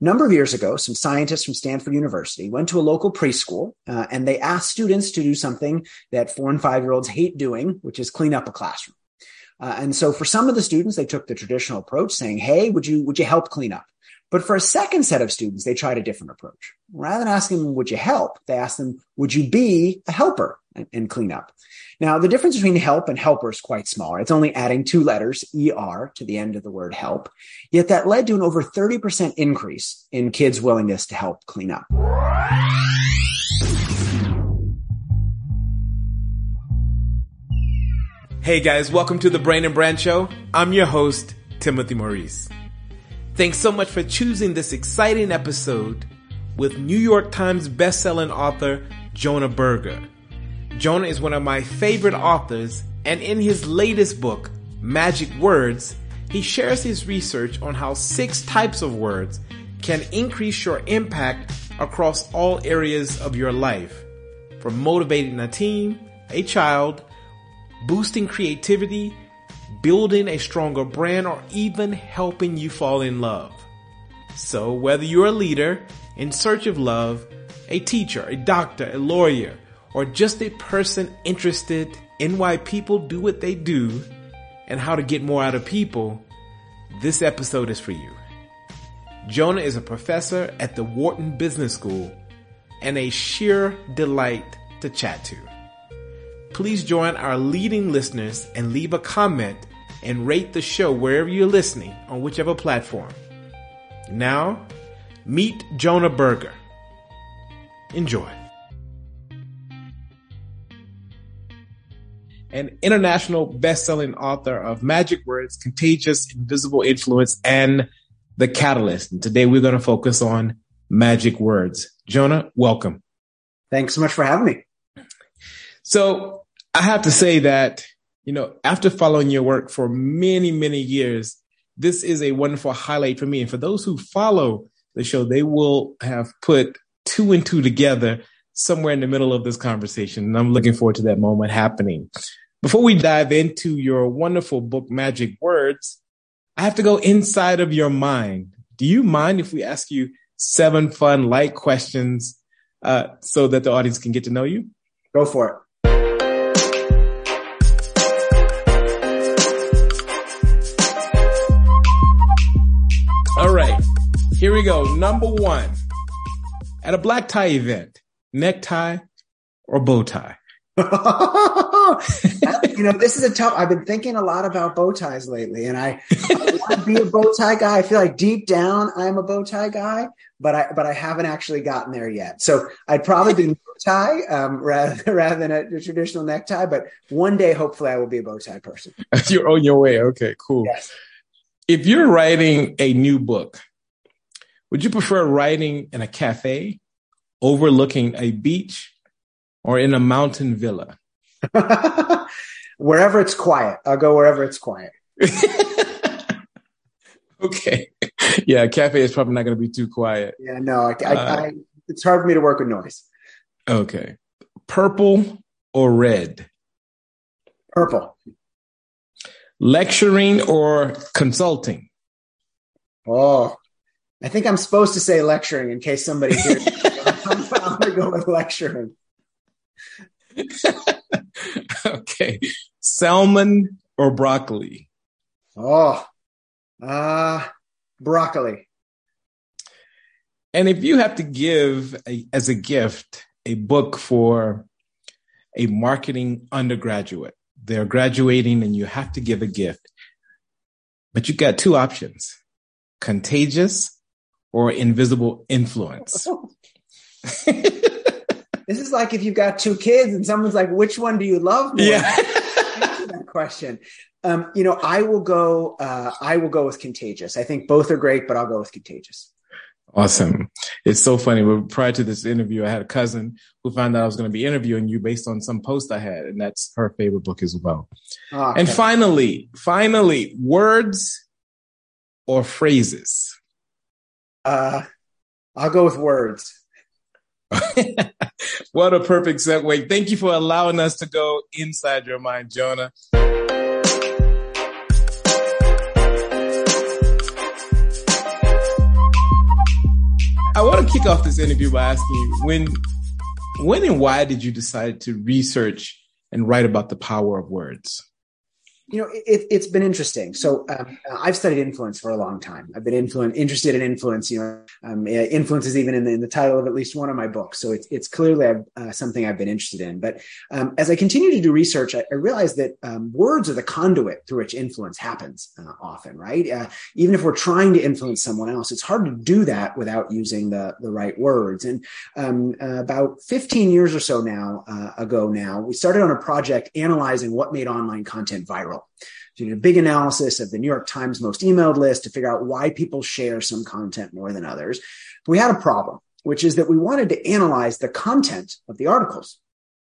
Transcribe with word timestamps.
number 0.00 0.26
of 0.26 0.32
years 0.32 0.54
ago, 0.54 0.76
some 0.76 0.94
scientists 0.94 1.44
from 1.44 1.54
Stanford 1.54 1.94
University 1.94 2.50
went 2.50 2.68
to 2.70 2.78
a 2.78 2.82
local 2.82 3.12
preschool 3.12 3.72
uh, 3.88 4.06
and 4.10 4.26
they 4.26 4.38
asked 4.38 4.70
students 4.70 5.10
to 5.12 5.22
do 5.22 5.34
something 5.34 5.86
that 6.12 6.34
four 6.34 6.50
and 6.50 6.60
five 6.60 6.82
year 6.82 6.92
olds 6.92 7.08
hate 7.08 7.38
doing, 7.38 7.78
which 7.82 7.98
is 7.98 8.10
clean 8.10 8.34
up 8.34 8.48
a 8.48 8.52
classroom. 8.52 8.96
Uh, 9.58 9.74
and 9.78 9.96
so 9.96 10.12
for 10.12 10.24
some 10.24 10.48
of 10.48 10.54
the 10.54 10.62
students, 10.62 10.96
they 10.96 11.06
took 11.06 11.26
the 11.26 11.34
traditional 11.34 11.78
approach 11.78 12.12
saying, 12.12 12.38
Hey, 12.38 12.70
would 12.70 12.86
you, 12.86 13.02
would 13.04 13.18
you 13.18 13.24
help 13.24 13.48
clean 13.48 13.72
up? 13.72 13.86
But 14.30 14.42
for 14.42 14.56
a 14.56 14.60
second 14.60 15.04
set 15.04 15.22
of 15.22 15.30
students, 15.30 15.64
they 15.64 15.74
tried 15.74 15.98
a 15.98 16.02
different 16.02 16.32
approach. 16.32 16.74
Rather 16.92 17.20
than 17.20 17.32
asking 17.32 17.62
them, 17.62 17.74
would 17.76 17.90
you 17.90 17.96
help? 17.96 18.38
They 18.46 18.54
asked 18.54 18.78
them, 18.78 18.98
would 19.16 19.32
you 19.32 19.48
be 19.48 20.02
a 20.08 20.12
helper 20.12 20.58
and, 20.74 20.86
and 20.92 21.08
clean 21.08 21.30
up? 21.30 21.52
Now, 22.00 22.18
the 22.18 22.28
difference 22.28 22.56
between 22.56 22.76
help 22.76 23.08
and 23.08 23.18
helper 23.18 23.50
is 23.50 23.60
quite 23.60 23.86
small. 23.86 24.16
It's 24.16 24.32
only 24.32 24.52
adding 24.54 24.84
two 24.84 25.04
letters, 25.04 25.44
ER, 25.54 26.12
to 26.16 26.24
the 26.24 26.38
end 26.38 26.56
of 26.56 26.64
the 26.64 26.72
word 26.72 26.92
help. 26.92 27.28
Yet 27.70 27.88
that 27.88 28.08
led 28.08 28.26
to 28.26 28.34
an 28.34 28.42
over 28.42 28.62
30% 28.62 29.34
increase 29.36 30.06
in 30.10 30.32
kids' 30.32 30.60
willingness 30.60 31.06
to 31.06 31.14
help 31.14 31.46
clean 31.46 31.70
up. 31.70 31.86
Hey 38.42 38.60
guys, 38.60 38.92
welcome 38.92 39.18
to 39.20 39.30
the 39.30 39.38
Brain 39.40 39.64
and 39.64 39.74
Brand 39.74 39.98
Show. 40.00 40.28
I'm 40.52 40.72
your 40.72 40.86
host, 40.86 41.34
Timothy 41.58 41.94
Maurice. 41.94 42.48
Thanks 43.36 43.58
so 43.58 43.70
much 43.70 43.90
for 43.90 44.02
choosing 44.02 44.54
this 44.54 44.72
exciting 44.72 45.30
episode 45.30 46.06
with 46.56 46.78
New 46.78 46.96
York 46.96 47.30
Times 47.30 47.68
bestselling 47.68 48.30
author 48.30 48.82
Jonah 49.12 49.46
Berger. 49.46 50.02
Jonah 50.78 51.08
is 51.08 51.20
one 51.20 51.34
of 51.34 51.42
my 51.42 51.60
favorite 51.60 52.14
authors, 52.14 52.82
and 53.04 53.20
in 53.20 53.38
his 53.38 53.66
latest 53.66 54.22
book, 54.22 54.50
Magic 54.80 55.28
Words, 55.34 55.96
he 56.30 56.40
shares 56.40 56.82
his 56.82 57.06
research 57.06 57.60
on 57.60 57.74
how 57.74 57.92
six 57.92 58.40
types 58.46 58.80
of 58.80 58.96
words 58.96 59.38
can 59.82 60.00
increase 60.12 60.64
your 60.64 60.80
impact 60.86 61.52
across 61.78 62.32
all 62.32 62.58
areas 62.64 63.20
of 63.20 63.36
your 63.36 63.52
life. 63.52 64.02
From 64.60 64.80
motivating 64.80 65.40
a 65.40 65.48
team, 65.48 66.00
a 66.30 66.42
child, 66.42 67.04
boosting 67.86 68.28
creativity, 68.28 69.14
building 69.86 70.26
a 70.26 70.36
stronger 70.36 70.84
brand, 70.84 71.28
or 71.28 71.40
even 71.52 71.92
helping 71.92 72.56
you 72.56 72.68
fall 72.68 73.02
in 73.02 73.20
love. 73.20 73.52
So 74.34 74.72
whether 74.72 75.04
you're 75.04 75.26
a 75.26 75.30
leader 75.30 75.80
in 76.16 76.32
search 76.32 76.66
of 76.66 76.76
love, 76.76 77.24
a 77.68 77.78
teacher, 77.78 78.26
a 78.26 78.34
doctor, 78.34 78.90
a 78.92 78.98
lawyer, 78.98 79.56
or 79.94 80.04
just 80.04 80.42
a 80.42 80.50
person 80.50 81.14
interested 81.22 81.96
in 82.18 82.36
why 82.36 82.56
people 82.56 82.98
do 82.98 83.20
what 83.20 83.40
they 83.40 83.54
do 83.54 84.02
and 84.66 84.80
how 84.80 84.96
to 84.96 85.04
get 85.04 85.22
more 85.22 85.44
out 85.44 85.54
of 85.54 85.64
people, 85.64 86.20
this 87.00 87.22
episode 87.22 87.70
is 87.70 87.78
for 87.78 87.92
you. 87.92 88.10
Jonah 89.28 89.60
is 89.60 89.76
a 89.76 89.80
professor 89.80 90.52
at 90.58 90.74
the 90.74 90.82
Wharton 90.82 91.38
Business 91.38 91.74
School 91.74 92.10
and 92.82 92.98
a 92.98 93.10
sheer 93.10 93.78
delight 93.94 94.58
to 94.80 94.90
chat 94.90 95.24
to 95.26 95.36
please 96.56 96.84
join 96.84 97.14
our 97.16 97.36
leading 97.36 97.92
listeners 97.92 98.48
and 98.54 98.72
leave 98.72 98.94
a 98.94 98.98
comment 98.98 99.58
and 100.06 100.24
rate 100.24 100.52
the 100.52 100.62
show 100.62 100.92
wherever 100.92 101.28
you're 101.28 101.48
listening 101.48 101.92
on 102.06 102.22
whichever 102.22 102.54
platform. 102.54 103.08
Now, 104.08 104.64
meet 105.24 105.64
Jonah 105.76 106.08
Berger. 106.08 106.52
Enjoy. 107.92 108.30
An 112.52 112.78
international 112.82 113.46
best-selling 113.46 114.14
author 114.14 114.56
of 114.56 114.84
Magic 114.84 115.26
Words, 115.26 115.56
Contagious 115.56 116.32
Invisible 116.32 116.82
Influence, 116.82 117.40
and 117.44 117.88
The 118.36 118.46
Catalyst. 118.46 119.10
And 119.10 119.20
today 119.20 119.44
we're 119.44 119.60
going 119.60 119.74
to 119.74 119.80
focus 119.80 120.22
on 120.22 120.58
magic 120.88 121.40
words. 121.40 121.90
Jonah, 122.06 122.50
welcome. 122.54 123.02
Thanks 123.72 123.96
so 123.96 124.00
much 124.00 124.12
for 124.12 124.24
having 124.24 124.46
me. 124.46 124.64
So 125.82 126.44
I 126.72 126.82
have 126.82 127.02
to 127.02 127.10
say 127.10 127.40
that, 127.40 127.84
you 128.26 128.32
know, 128.32 128.54
after 128.64 128.90
following 128.90 129.30
your 129.30 129.44
work 129.44 129.70
for 129.70 129.88
many, 129.88 130.50
many 130.50 130.80
years, 130.80 131.36
this 131.76 132.02
is 132.02 132.22
a 132.22 132.32
wonderful 132.32 132.72
highlight 132.72 133.18
for 133.18 133.26
me. 133.26 133.40
And 133.40 133.48
for 133.48 133.56
those 133.56 133.84
who 133.84 133.96
follow 133.96 134.66
the 134.94 135.04
show, 135.04 135.24
they 135.24 135.44
will 135.44 135.94
have 136.02 136.32
put 136.42 136.76
two 137.04 137.32
and 137.32 137.46
two 137.46 137.62
together 137.62 138.22
somewhere 138.52 138.92
in 138.92 139.00
the 139.00 139.06
middle 139.06 139.32
of 139.32 139.44
this 139.44 139.56
conversation. 139.56 140.24
And 140.24 140.36
I'm 140.36 140.52
looking 140.52 140.74
forward 140.74 140.96
to 140.96 141.02
that 141.02 141.20
moment 141.20 141.52
happening. 141.52 142.10
Before 142.62 142.82
we 142.82 142.94
dive 142.94 143.30
into 143.30 143.76
your 143.76 144.08
wonderful 144.08 144.60
book, 144.60 144.90
Magic 144.90 145.36
Words, 145.40 146.00
I 146.56 146.62
have 146.62 146.74
to 146.76 146.82
go 146.82 146.96
inside 146.96 147.60
of 147.60 147.72
your 147.72 147.90
mind. 147.90 148.54
Do 148.76 148.86
you 148.86 149.02
mind 149.02 149.38
if 149.38 149.52
we 149.52 149.62
ask 149.62 149.90
you 149.90 150.08
seven 150.36 150.90
fun, 150.90 151.28
light 151.28 151.54
questions 151.54 152.40
uh, 152.82 153.08
so 153.20 153.46
that 153.48 153.62
the 153.62 153.70
audience 153.70 153.98
can 153.98 154.10
get 154.10 154.24
to 154.24 154.30
know 154.30 154.44
you? 154.44 154.70
Go 155.14 155.24
for 155.24 155.48
it. 155.48 155.56
Here 164.38 164.52
we 164.52 164.62
go. 164.62 164.84
Number 164.96 165.28
one. 165.28 165.70
At 166.84 166.92
a 166.92 166.98
black 166.98 167.26
tie 167.26 167.46
event, 167.46 168.02
necktie 168.34 168.98
or 169.64 169.80
bow 169.80 170.02
tie? 170.02 170.36
you 170.76 170.84
know, 172.82 172.92
this 172.92 173.16
is 173.16 173.22
a 173.22 173.34
tough. 173.34 173.54
I've 173.56 173.70
been 173.70 173.86
thinking 173.86 174.14
a 174.14 174.20
lot 174.20 174.44
about 174.44 174.76
bow 174.76 174.92
ties 174.92 175.26
lately, 175.26 175.64
and 175.64 175.78
I, 175.78 176.02
I 176.28 176.34
want 176.34 176.80
to 176.80 176.84
be 176.84 176.96
a 176.96 177.06
bow 177.06 177.32
tie 177.32 177.54
guy. 177.54 177.78
I 177.78 177.82
feel 177.82 177.98
like 177.98 178.18
deep 178.18 178.46
down 178.46 178.90
I'm 178.94 179.16
a 179.16 179.22
bow 179.22 179.42
tie 179.42 179.70
guy, 179.70 180.08
but 180.38 180.54
I 180.54 180.66
but 180.76 180.84
I 180.84 180.92
haven't 180.92 181.24
actually 181.24 181.62
gotten 181.62 181.92
there 181.92 182.10
yet. 182.10 182.42
So 182.42 182.68
I'd 182.86 183.04
probably 183.04 183.32
be 183.32 183.54
bow 183.54 183.74
tie 183.82 184.20
um, 184.28 184.58
rather 184.58 185.02
rather 185.14 185.36
than 185.36 185.50
a, 185.50 185.60
a, 185.76 185.80
traditional 185.80 186.24
necktie. 186.24 186.66
But 186.66 186.88
one 187.08 187.38
day, 187.38 187.54
hopefully, 187.54 187.88
I 187.88 187.96
will 187.96 188.06
be 188.06 188.18
a 188.18 188.22
bow 188.22 188.38
tie 188.38 188.58
person. 188.58 188.92
You're 189.28 189.48
on 189.48 189.64
your 189.64 189.80
way. 189.80 189.98
Okay, 189.98 190.34
cool. 190.38 190.66
Yes 190.66 190.92
if 191.68 191.86
you're 191.86 192.08
writing 192.08 192.76
a 192.78 192.94
new 192.94 193.18
book, 193.18 193.58
would 194.70 194.84
you 194.84 194.90
prefer 194.90 195.24
writing 195.24 195.88
in 195.92 196.02
a 196.02 196.06
cafe 196.06 196.80
overlooking 197.40 198.14
a 198.16 198.30
beach 198.32 198.92
or 199.62 199.78
in 199.78 199.94
a 199.94 200.00
mountain 200.00 200.56
villa? 200.56 200.98
wherever 202.78 203.20
it's 203.20 203.34
quiet. 203.34 203.78
I'll 203.84 203.96
go 203.96 204.14
wherever 204.14 204.44
it's 204.44 204.58
quiet. 204.58 204.92
okay. 207.40 207.88
Yeah, 208.46 208.66
cafe 208.66 209.00
is 209.02 209.12
probably 209.12 209.34
not 209.34 209.42
going 209.44 209.56
to 209.56 209.60
be 209.60 209.68
too 209.68 209.88
quiet. 209.88 210.34
Yeah, 210.38 210.58
no, 210.58 210.80
I, 210.80 210.94
I, 211.04 211.14
uh, 211.14 211.36
I, 211.36 211.52
it's 211.88 212.02
hard 212.02 212.22
for 212.22 212.26
me 212.26 212.34
to 212.34 212.40
work 212.40 212.58
with 212.58 212.68
noise. 212.68 213.04
Okay. 213.68 214.16
Purple 214.66 215.38
or 215.72 215.92
red? 215.92 216.50
Purple. 217.72 218.16
Lecturing 219.58 220.42
or 220.42 220.94
consulting? 221.14 221.88
Oh, 223.08 223.56
I 224.22 224.28
think 224.28 224.46
I'm 224.46 224.56
supposed 224.56 224.94
to 224.94 225.00
say 225.00 225.22
lecturing 225.22 225.70
in 225.70 225.80
case 225.80 226.04
somebody 226.04 226.36
hears. 226.36 226.66
I'm, 227.26 227.44
I'm 227.54 227.78
going 227.78 227.90
to 227.90 227.96
go 227.96 228.10
with 228.10 228.28
lecturing. 228.28 228.96
okay. 231.86 232.40
Salmon 232.80 233.78
or 233.98 234.10
broccoli? 234.10 234.88
Oh, 235.56 236.04
uh, 236.82 237.46
broccoli. 238.00 238.68
And 240.54 240.68
if 240.68 240.82
you 240.82 240.98
have 240.98 241.16
to 241.16 241.22
give 241.22 241.94
a, 242.08 242.26
as 242.32 242.48
a 242.48 242.54
gift 242.54 243.26
a 243.44 243.54
book 243.54 243.98
for 243.98 244.64
a 245.56 245.66
marketing 245.66 246.48
undergraduate, 246.50 247.34
they're 247.62 247.84
graduating 247.84 248.62
and 248.62 248.74
you 248.74 248.86
have 248.86 249.12
to 249.12 249.20
give 249.20 249.42
a 249.42 249.46
gift. 249.46 249.90
But 251.12 251.28
you've 251.28 251.38
got 251.38 251.58
two 251.58 251.76
options 251.76 252.34
contagious 253.00 253.95
or 254.56 254.72
invisible 254.72 255.44
influence. 255.50 256.26
this 257.44 257.76
is 258.66 258.90
like 258.90 259.12
if 259.12 259.22
you've 259.22 259.34
got 259.34 259.58
two 259.58 259.76
kids 259.76 260.14
and 260.14 260.24
someone's 260.24 260.54
like, 260.54 260.70
which 260.70 260.98
one 260.98 261.18
do 261.18 261.26
you 261.26 261.38
love 261.38 261.76
more? 261.76 261.84
Yeah. 261.84 262.00
that 262.00 263.24
question. 263.26 263.78
Um, 264.24 264.50
you 264.54 264.64
know, 264.64 264.80
I 264.82 265.02
will 265.02 265.20
go, 265.20 265.76
uh, 265.78 266.10
I 266.22 266.38
will 266.38 266.48
go 266.48 266.64
with 266.64 266.78
contagious. 266.78 267.36
I 267.36 267.44
think 267.44 267.68
both 267.68 267.90
are 267.90 267.98
great, 267.98 268.26
but 268.26 268.38
I'll 268.38 268.46
go 268.46 268.58
with 268.58 268.72
contagious. 268.72 269.30
Awesome. 269.92 270.50
It's 270.86 271.02
so 271.02 271.18
funny. 271.18 271.42
Well, 271.42 271.60
prior 271.68 271.92
to 271.92 272.02
this 272.02 272.24
interview, 272.24 272.64
I 272.64 272.70
had 272.70 272.80
a 272.80 272.86
cousin 272.86 273.36
who 273.62 273.70
found 273.72 273.94
out 273.94 274.04
I 274.04 274.06
was 274.06 274.16
going 274.16 274.30
to 274.30 274.32
be 274.32 274.46
interviewing 274.46 274.88
you 274.88 275.00
based 275.00 275.28
on 275.28 275.42
some 275.42 275.60
post 275.60 275.92
I 275.92 275.98
had, 275.98 276.24
and 276.24 276.40
that's 276.40 276.72
her 276.76 276.94
favorite 276.96 277.24
book 277.24 277.42
as 277.42 277.54
well. 277.62 277.90
Oh, 278.32 278.52
okay. 278.52 278.60
And 278.60 278.68
finally, 278.70 279.50
finally, 279.54 280.34
words 280.40 281.26
or 282.26 282.42
phrases? 282.42 283.35
Uh, 284.46 284.82
I'll 285.56 285.70
go 285.70 285.84
with 285.84 285.96
words. 285.96 286.62
what 288.70 288.94
a 288.94 289.00
perfect 289.00 289.40
segue. 289.40 289.88
Thank 289.88 290.10
you 290.10 290.16
for 290.16 290.32
allowing 290.32 290.78
us 290.78 290.98
to 290.98 291.08
go 291.08 291.42
inside 291.52 292.06
your 292.06 292.20
mind, 292.20 292.52
Jonah. 292.52 292.92
I 300.54 300.62
want 300.62 300.86
to 300.86 300.92
kick 300.92 301.06
off 301.06 301.24
this 301.24 301.40
interview 301.40 301.72
by 301.72 301.90
asking 301.90 302.14
you 302.14 302.38
when, 302.44 302.68
when 303.58 303.84
and 303.84 303.98
why 303.98 304.24
did 304.24 304.44
you 304.44 304.52
decide 304.52 305.00
to 305.02 305.20
research 305.24 306.00
and 306.30 306.46
write 306.46 306.66
about 306.66 306.88
the 306.88 306.96
power 306.96 307.36
of 307.36 307.50
words? 307.50 308.08
You 308.88 309.00
know, 309.00 309.08
it, 309.10 309.52
has 309.52 309.66
been 309.66 309.82
interesting. 309.82 310.32
So 310.32 310.64
um, 310.68 310.96
I've 311.10 311.36
studied 311.36 311.58
influence 311.58 311.98
for 311.98 312.12
a 312.12 312.16
long 312.16 312.38
time. 312.38 312.70
I've 312.76 312.84
been 312.84 312.94
influ- 312.94 313.34
interested 313.34 313.74
in 313.74 313.82
influence. 313.82 314.30
You 314.30 314.38
know, 314.38 314.62
um, 314.84 315.06
influence 315.08 315.66
is 315.66 315.76
even 315.76 315.94
in 315.94 316.04
the, 316.04 316.12
in 316.12 316.20
the, 316.20 316.28
title 316.28 316.58
of 316.58 316.66
at 316.66 316.74
least 316.74 316.94
one 316.94 317.08
of 317.08 317.16
my 317.16 317.26
books. 317.26 317.58
So 317.58 317.72
it's 317.72 317.88
it's 317.90 318.06
clearly 318.06 318.62
uh, 318.76 318.92
something 318.92 319.26
I've 319.26 319.38
been 319.38 319.48
interested 319.48 319.80
in. 319.80 319.98
But 319.98 320.20
um, 320.52 320.74
as 320.78 320.88
I 320.88 320.94
continue 320.96 321.32
to 321.32 321.40
do 321.40 321.50
research, 321.50 321.94
I, 321.94 322.00
I 322.00 322.46
that 322.56 322.76
um, 322.82 323.12
words 323.12 323.50
are 323.50 323.54
the 323.54 323.62
conduit 323.62 324.24
through 324.28 324.38
which 324.38 324.54
influence 324.54 324.98
happens 324.98 325.52
uh, 325.58 325.72
often. 325.80 326.16
Right? 326.16 326.48
Uh, 326.48 326.68
even 326.94 327.14
if 327.14 327.24
we're 327.24 327.34
trying 327.34 327.72
to 327.74 327.82
influence 327.82 328.22
someone 328.22 328.50
else, 328.50 328.70
it's 328.70 328.82
hard 328.82 329.04
to 329.06 329.12
do 329.12 329.44
that 329.46 329.76
without 329.76 330.12
using 330.12 330.50
the 330.50 330.76
the 330.80 330.90
right 330.90 331.18
words. 331.18 331.64
And 331.64 331.84
um, 332.16 332.54
uh, 332.62 332.76
about 332.76 333.20
15 333.22 333.70
years 333.70 333.96
or 333.96 334.00
so 334.00 334.20
now 334.20 334.64
uh, 334.68 334.92
ago, 334.96 335.28
now 335.28 335.60
we 335.60 335.74
started 335.74 336.02
on 336.02 336.12
a 336.12 336.16
project 336.16 336.70
analyzing 336.76 337.32
what 337.32 337.52
made 337.52 337.66
online 337.66 338.04
content 338.04 338.46
viral. 338.46 338.75
So 339.34 339.44
you 339.44 339.50
did 339.50 339.58
a 339.58 339.60
big 339.60 339.76
analysis 339.76 340.40
of 340.40 340.50
the 340.50 340.58
New 340.58 340.66
York 340.66 340.86
Times 340.86 341.20
most 341.20 341.42
emailed 341.42 341.76
list 341.76 342.04
to 342.04 342.10
figure 342.10 342.30
out 342.30 342.46
why 342.46 342.70
people 342.70 343.02
share 343.02 343.40
some 343.40 343.64
content 343.64 344.14
more 344.14 344.32
than 344.32 344.44
others. 344.44 344.80
We 345.26 345.38
had 345.38 345.54
a 345.54 345.60
problem, 345.60 345.98
which 346.22 346.42
is 346.44 346.56
that 346.56 346.70
we 346.70 346.78
wanted 346.78 347.10
to 347.10 347.26
analyze 347.28 347.78
the 347.78 347.88
content 347.88 348.54
of 348.68 348.78
the 348.78 348.86
articles. 348.86 349.38